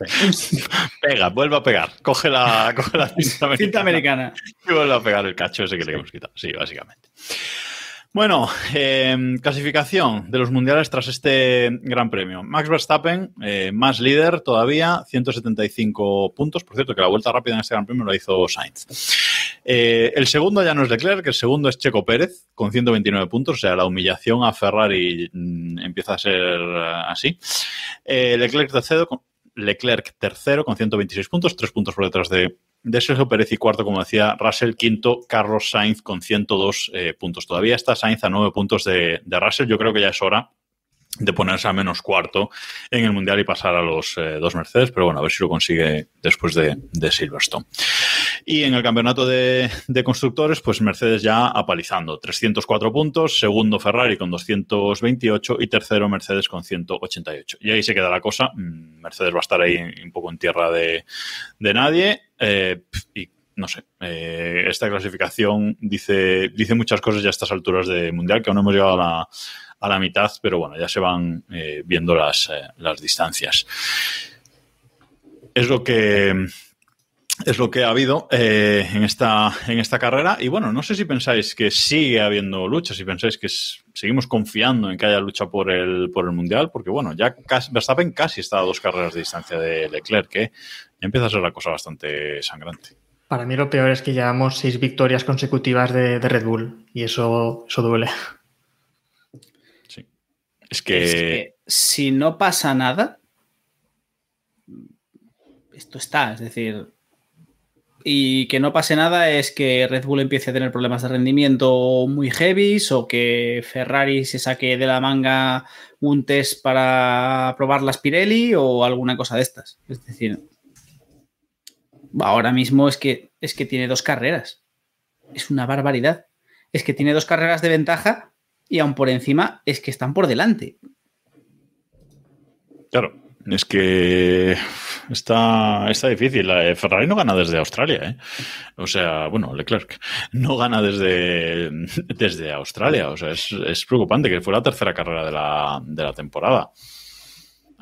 [1.00, 1.90] Pega, vuelve a pegar.
[2.02, 3.56] Coge la, coge la cinta americana.
[3.56, 4.32] Cinta americana.
[4.68, 6.32] Y vuelve a pegar el cacho ese que le hemos quitado.
[6.34, 7.08] Sí, básicamente.
[8.12, 12.42] Bueno, eh, clasificación de los mundiales tras este gran premio.
[12.42, 16.64] Max Verstappen, eh, más líder todavía, 175 puntos.
[16.64, 18.84] Por cierto, que la vuelta rápida en este gran premio la hizo Sainz.
[19.64, 23.54] Eh, el segundo ya no es Leclerc, el segundo es Checo Pérez, con 129 puntos.
[23.54, 26.60] O sea, la humillación a Ferrari mm, empieza a ser
[27.06, 27.38] así.
[28.04, 29.20] Leclerc tercero, con,
[29.54, 33.84] Leclerc tercero con 126 puntos, tres puntos por detrás de, de Sergio Pérez y cuarto,
[33.84, 37.46] como decía Russell, quinto Carlos Sainz con 102 eh, puntos.
[37.46, 39.68] Todavía está Sainz a nueve puntos de, de Russell.
[39.68, 40.50] Yo creo que ya es hora
[41.18, 42.50] de ponerse a menos cuarto
[42.90, 45.42] en el Mundial y pasar a los eh, dos Mercedes, pero bueno, a ver si
[45.42, 47.66] lo consigue después de, de Silverstone.
[48.46, 54.16] Y en el campeonato de, de constructores, pues Mercedes ya apalizando, 304 puntos, segundo Ferrari
[54.16, 57.58] con 228 y tercero Mercedes con 188.
[57.60, 60.38] Y ahí se queda la cosa, Mm, Mercedes va a estar ahí un poco en
[60.38, 61.04] tierra de,
[61.58, 62.82] de nadie eh,
[63.14, 68.10] y no sé, eh, esta clasificación dice, dice muchas cosas ya a estas alturas de
[68.10, 69.28] Mundial, que aún no hemos llegado a la,
[69.80, 73.66] a la mitad, pero bueno, ya se van eh, viendo las, eh, las distancias.
[75.54, 76.46] Es lo que
[77.46, 80.36] es lo que ha habido eh, en, esta, en esta carrera.
[80.38, 84.90] Y bueno, no sé si pensáis que sigue habiendo lucha, si pensáis que seguimos confiando
[84.90, 88.42] en que haya lucha por el, por el Mundial, porque bueno, ya casi- Verstappen casi
[88.42, 90.52] está a dos carreras de distancia de Leclerc, que
[91.00, 92.90] empieza a ser la cosa bastante sangrante.
[93.26, 97.04] Para mí lo peor es que llevamos seis victorias consecutivas de, de Red Bull y
[97.04, 98.08] eso, eso duele.
[100.70, 103.18] Es que, Es que si no pasa nada,
[105.74, 106.92] esto está, es decir,
[108.04, 112.06] y que no pase nada es que Red Bull empiece a tener problemas de rendimiento
[112.08, 115.66] muy heavies o que Ferrari se saque de la manga
[116.00, 119.78] un test para probar las Pirelli o alguna cosa de estas.
[119.86, 120.48] Es decir,
[122.20, 124.62] ahora mismo es que, es que tiene dos carreras.
[125.34, 126.26] Es una barbaridad.
[126.72, 128.32] Es que tiene dos carreras de ventaja
[128.70, 130.78] y aún por encima es que están por delante.
[132.90, 133.12] claro,
[133.46, 134.56] es que
[135.10, 136.48] está, está difícil.
[136.50, 138.16] Eh, Ferrari no gana desde Australia, ¿eh?
[138.76, 139.98] O sea, bueno, Leclerc
[140.32, 141.70] no gana desde,
[142.06, 143.10] desde Australia.
[143.10, 146.70] O sea, es, es preocupante que fue la tercera carrera de la, de la temporada.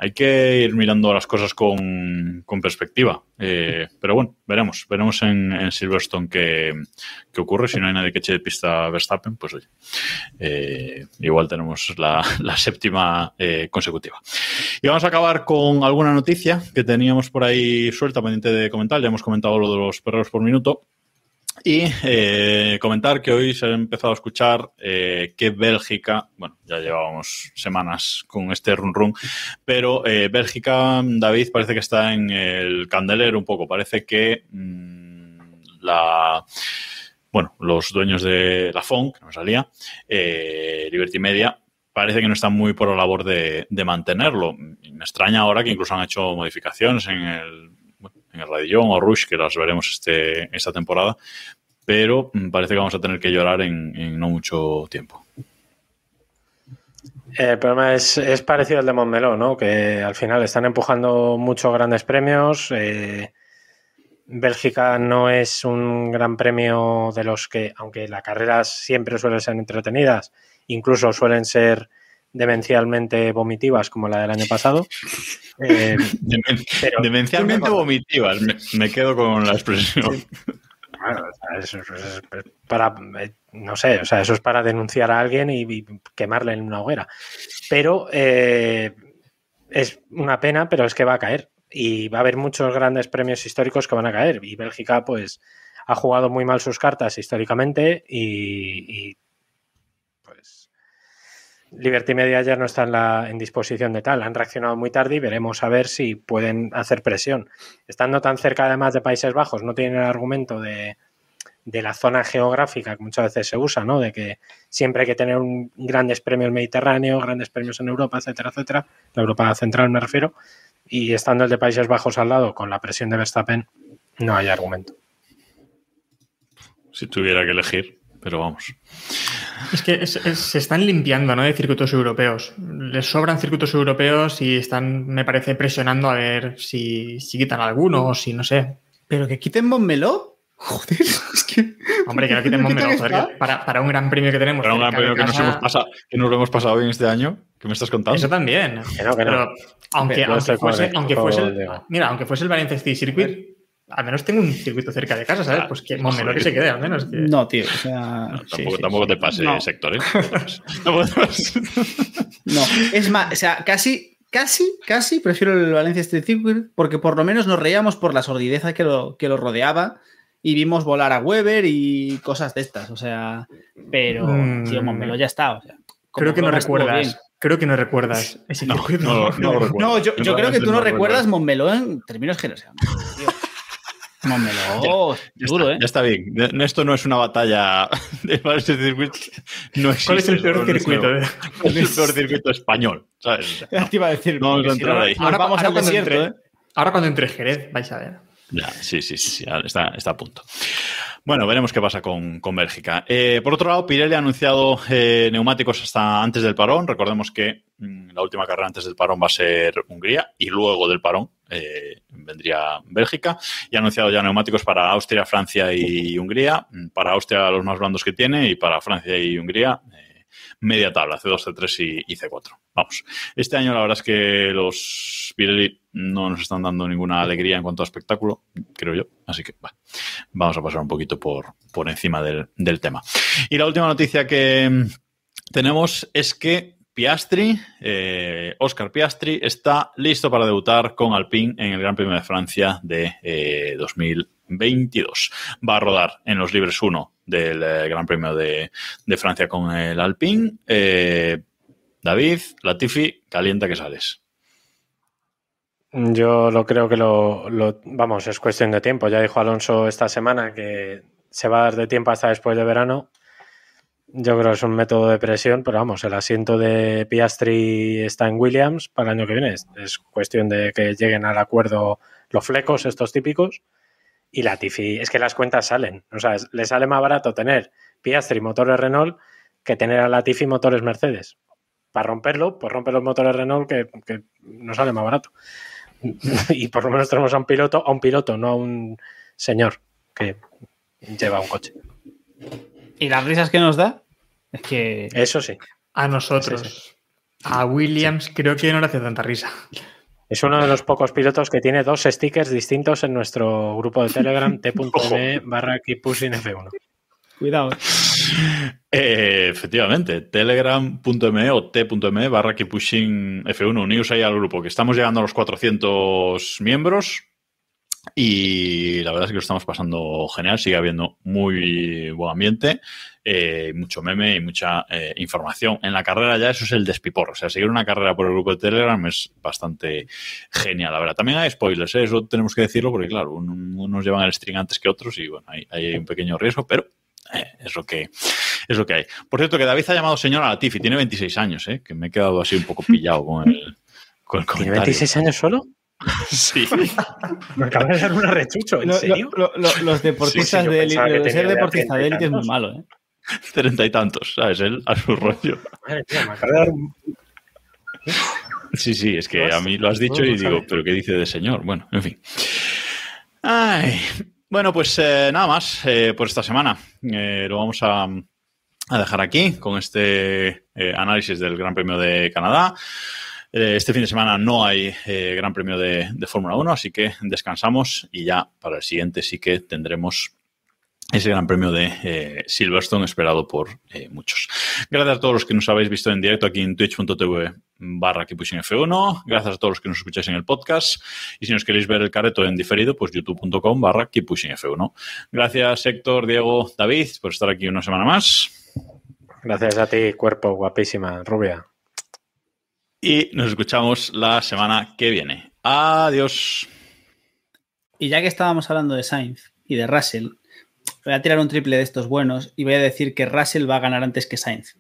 [0.01, 3.21] Hay que ir mirando las cosas con, con perspectiva.
[3.37, 4.87] Eh, pero bueno, veremos.
[4.89, 6.73] Veremos en, Silverstone qué,
[7.33, 7.67] qué ocurre.
[7.67, 9.67] Si no hay nadie que eche de pista a Verstappen, pues oye,
[10.39, 14.21] eh, igual tenemos la, la séptima eh, consecutiva.
[14.81, 19.01] Y vamos a acabar con alguna noticia que teníamos por ahí suelta, pendiente de comentar.
[19.01, 20.83] Ya hemos comentado lo de los perros por minuto.
[21.69, 26.79] Y eh, comentar que hoy se ha empezado a escuchar eh, que Bélgica, bueno, ya
[26.79, 29.13] llevábamos semanas con este run run,
[29.67, 33.69] pero eh, Bélgica, David, parece que está en el candelero un poco.
[33.69, 35.39] Parece que mmm,
[35.83, 36.43] la,
[37.31, 39.69] bueno, los dueños de la FON, que no salía,
[40.09, 41.61] Liberty Media,
[41.93, 44.55] parece que no están muy por la labor de, de mantenerlo.
[44.55, 47.71] Me extraña ahora que incluso han hecho modificaciones en el
[48.33, 51.17] en el Radillón o Rush, que las veremos este, esta temporada,
[51.89, 55.25] pero parece que vamos a tener que llorar en, en no mucho tiempo.
[57.35, 59.57] El problema es, es, parecido al de Montmeló, ¿no?
[59.57, 62.71] Que al final están empujando muchos grandes premios.
[62.73, 63.33] Eh,
[64.27, 69.55] Bélgica no es un gran premio de los que, aunque las carreras siempre suelen ser
[69.55, 70.31] entretenidas,
[70.67, 71.89] incluso suelen ser
[72.35, 74.87] demencialmente vomitivas como la del año pasado.
[75.61, 80.15] Eh, Demen pero, demencialmente vomitivas, me, me, quedo con la expresión.
[80.15, 80.27] Sí.
[81.59, 82.23] Eso, es
[82.67, 82.95] para,
[83.53, 85.85] no sé, o sea, eso es para denunciar a alguien y,
[86.15, 87.09] quemarle en una hoguera.
[87.71, 88.95] Pero eh,
[89.71, 91.51] es una pena, pero es que va a caer.
[91.71, 94.41] Y va a haber muchos grandes premios históricos que van a caer.
[94.43, 95.41] Y Bélgica, pues,
[95.87, 99.17] ha jugado muy mal sus cartas históricamente y,
[101.71, 104.23] Liberty Media ya no está en, la, en disposición de tal.
[104.23, 107.49] Han reaccionado muy tarde y veremos a ver si pueden hacer presión.
[107.87, 110.97] Estando tan cerca además de Países Bajos, no tienen el argumento de,
[111.65, 114.01] de la zona geográfica que muchas veces se usa, ¿no?
[114.01, 114.39] De que
[114.71, 118.87] siempre hay que tener un grandes premios Mediterráneo, grandes premios en Europa, etcétera, etcétera.
[119.15, 120.33] La Europa central me refiero.
[120.87, 123.67] Y estando el de Países Bajos al lado con la presión de Verstappen,
[124.19, 124.95] no hay argumento.
[126.93, 128.75] Si tuviera que elegir, pero vamos.
[129.73, 131.43] Es que es, es, se están limpiando ¿no?
[131.43, 132.53] de circuitos europeos.
[132.59, 138.07] Les sobran circuitos europeos y están, me parece, presionando a ver si, si quitan alguno
[138.07, 138.79] o si no sé.
[139.07, 140.37] Pero que quiten Montmeló.
[140.57, 141.77] Joder, es que.
[142.07, 142.97] Hombre, que no quiten Montmeló.
[142.99, 144.63] Joder, que para, para, un gran premio que tenemos.
[144.63, 145.33] Para un gran premio que, casa...
[145.33, 147.39] nos hemos pasado, que nos lo hemos pasado bien este año.
[147.59, 148.17] ¿Qué me estás contando?
[148.17, 148.83] Eso también.
[148.91, 149.17] Que que no.
[149.17, 149.55] Pero
[149.93, 153.58] aunque, aunque, fuese, aunque fuese el, mira, aunque fuese el Valencia City Circuit,
[153.91, 155.65] al menos tengo un circuito cerca de casa, ¿sabes?
[155.69, 157.07] Pues que Montmeló que se quede, al menos.
[157.07, 157.17] Que...
[157.17, 158.29] No, tío, o sea...
[158.29, 159.61] No, tampoco, sí, tampoco sí, te pase no.
[159.61, 160.01] sector, ¿eh?
[162.45, 162.63] no,
[162.93, 167.25] es más, o sea, casi, casi, casi prefiero el Valencia Street Circuit porque por lo
[167.25, 170.01] menos nos reíamos por la sordideza que lo, que lo rodeaba
[170.43, 173.49] y vimos volar a Weber y cosas de estas, o sea,
[173.91, 174.65] pero, mm.
[174.65, 175.77] tío, Montmeló ya está, o sea...
[176.13, 177.21] Creo que no recuerdas.
[177.39, 178.75] Creo que no recuerdas ese no.
[178.75, 182.67] No, no, no, no yo, yo creo que tú no recuerdas Montmeló en términos generales.
[184.25, 185.79] Montmeló, ya, duro, está, ¿eh?
[185.81, 186.61] ya está bien.
[186.61, 187.89] Esto no es una batalla
[188.25, 189.19] de ese circuito.
[189.77, 191.09] No existe, ¿Cuál es el peor circuito?
[191.63, 193.07] ¿Cuál es el peor circuito español?
[193.19, 193.67] ¿sabes?
[193.71, 194.41] Ya te iba a decir.
[194.41, 195.15] No vamos a entrar ahí.
[195.19, 196.33] Ahora, vamos ahora al desierto, entre, ¿eh?
[196.75, 198.19] Ahora cuando entre Jerez, vais a ver.
[198.51, 200.43] Ya, sí, sí, sí, sí está, está, a punto.
[201.25, 203.05] Bueno, veremos qué pasa con, con Bélgica.
[203.07, 206.87] Eh, por otro lado, Pirelli ha anunciado eh, neumáticos hasta antes del parón.
[206.87, 210.89] Recordemos que mmm, la última carrera antes del parón va a ser Hungría y luego
[210.89, 213.39] del parón eh, vendría Bélgica.
[213.71, 216.67] Y ha anunciado ya neumáticos para Austria, Francia y Hungría.
[216.93, 220.27] Para Austria los más blandos que tiene y para Francia y Hungría eh,
[220.61, 222.59] media tabla, C2, C3 y, y C4.
[222.75, 227.57] Vamos, este año la verdad es que los Pirelli no nos están dando ninguna alegría
[227.57, 228.45] en cuanto a espectáculo,
[228.75, 229.05] creo yo.
[229.27, 229.77] Así que bueno,
[230.33, 233.03] vamos a pasar un poquito por, por encima del, del, tema.
[233.51, 234.87] Y la última noticia que
[235.53, 241.81] tenemos es que Piastri, eh, Oscar Piastri, está listo para debutar con Alpine en el
[241.81, 245.31] Gran Premio de Francia de eh, 2022.
[245.69, 248.73] Va a rodar en los libres 1 del eh, Gran Premio de,
[249.17, 250.55] Francia con el Alpine.
[250.67, 251.41] Eh,
[252.03, 254.21] David, Latifi, calienta que sales.
[255.93, 259.07] Yo lo creo que lo, lo, vamos, es cuestión de tiempo.
[259.07, 262.65] Ya dijo Alonso esta semana que se va a dar de tiempo hasta después de
[262.65, 263.09] verano.
[264.11, 268.27] Yo creo que es un método de presión, pero vamos, el asiento de Piastri está
[268.27, 269.53] en Williams para el año que viene.
[269.53, 271.99] Es, es cuestión de que lleguen al acuerdo
[272.31, 273.63] los flecos, estos típicos.
[274.31, 276.05] Y la Tifi, es que las cuentas salen.
[276.13, 277.71] O sea, le sale más barato tener
[278.03, 279.19] Piastri motores Renault
[279.63, 281.39] que tener a la Tifi motores Mercedes.
[281.93, 285.33] Para romperlo, pues romper los motores Renault que no sale más barato
[286.51, 288.97] y por lo menos tenemos a un piloto, a un piloto, no a un
[289.37, 289.81] señor
[290.15, 290.37] que
[291.01, 291.75] lleva un coche.
[292.99, 294.03] ¿Y las risas que nos da?
[294.53, 295.09] Es que.
[295.13, 295.57] Eso sí.
[295.93, 296.63] A nosotros.
[296.63, 296.97] Sí, sí.
[297.45, 298.35] A Williams sí.
[298.35, 299.51] creo que no le hace tanta risa.
[300.29, 304.11] Es uno de los pocos pilotos que tiene dos stickers distintos en nuestro grupo de
[304.11, 306.69] Telegram t.me barra F1.
[307.39, 307.71] Cuidado.
[308.91, 313.83] Eh, efectivamente, telegram.me o t.me barra pushing F1.
[313.83, 317.28] Unidos ahí al grupo, que estamos llegando a los 400 miembros
[318.15, 320.59] y la verdad es que lo estamos pasando genial.
[320.59, 322.81] Sigue habiendo muy buen ambiente,
[323.25, 325.79] eh, mucho meme y mucha eh, información.
[325.83, 327.33] En la carrera ya eso es el despiporro.
[327.33, 330.07] O sea, seguir una carrera por el grupo de Telegram es bastante
[330.51, 330.93] genial.
[330.93, 332.05] La verdad, también hay spoilers, ¿eh?
[332.05, 335.47] eso tenemos que decirlo porque, claro, unos llevan el string antes que otros y bueno,
[335.49, 336.87] hay, hay un pequeño riesgo, pero
[337.35, 338.09] eh, es lo que
[338.69, 339.07] es lo que hay.
[339.29, 341.83] Por cierto, que David ha llamado señor a la Tifi, tiene 26 años, ¿eh?
[341.85, 343.77] que me he quedado así un poco pillado con el,
[344.25, 345.67] con el ¿Tiene 26 años solo?
[346.31, 346.69] sí.
[347.57, 349.31] me acaba de dar un arrechucho, ¿en lo, serio?
[349.37, 352.73] Lo, lo, los deportistas sí, sí, de élite, ser deportista de élite es muy malo,
[352.73, 352.85] ¿eh?
[353.53, 354.61] Treinta y tantos, ¿sabes?
[354.61, 355.59] Él a su rollo.
[355.87, 356.95] Madre mía, me acaba de dar un...
[358.73, 361.27] Sí, sí, es que a mí lo has dicho y digo, ¿pero qué dice de
[361.27, 361.65] señor?
[361.65, 362.21] Bueno, en fin.
[363.43, 364.01] Ay,
[364.51, 366.79] bueno, pues eh, nada más eh, por esta semana.
[367.03, 372.31] Eh, lo vamos a, a, dejar aquí con este eh, análisis del Gran Premio de
[372.33, 372.75] Canadá.
[373.53, 378.09] Eh, este fin de semana no hay Gran Premio de, Fórmula 1, así que descansamos
[378.13, 380.39] y ya para el siguiente sí que tendremos
[381.11, 384.47] ese gran premio de eh, Silverstone esperado por eh, muchos.
[384.91, 389.23] Gracias a todos los que nos habéis visto en directo aquí en twitch.tv barra F1.
[389.25, 391.03] Gracias a todos los que nos escucháis en el podcast.
[391.41, 394.93] Y si nos queréis ver el careto en diferido, pues youtube.com barra F1.
[395.33, 398.51] Gracias Héctor, Diego, David por estar aquí una semana más.
[399.43, 401.68] Gracias a ti, cuerpo guapísima, rubia.
[403.01, 405.53] Y nos escuchamos la semana que viene.
[405.63, 406.69] Adiós.
[407.99, 410.31] Y ya que estábamos hablando de Sainz y de Russell,
[411.05, 413.77] voy a tirar un triple de estos buenos y voy a decir que Russell va
[413.77, 414.77] a ganar antes que Sainz.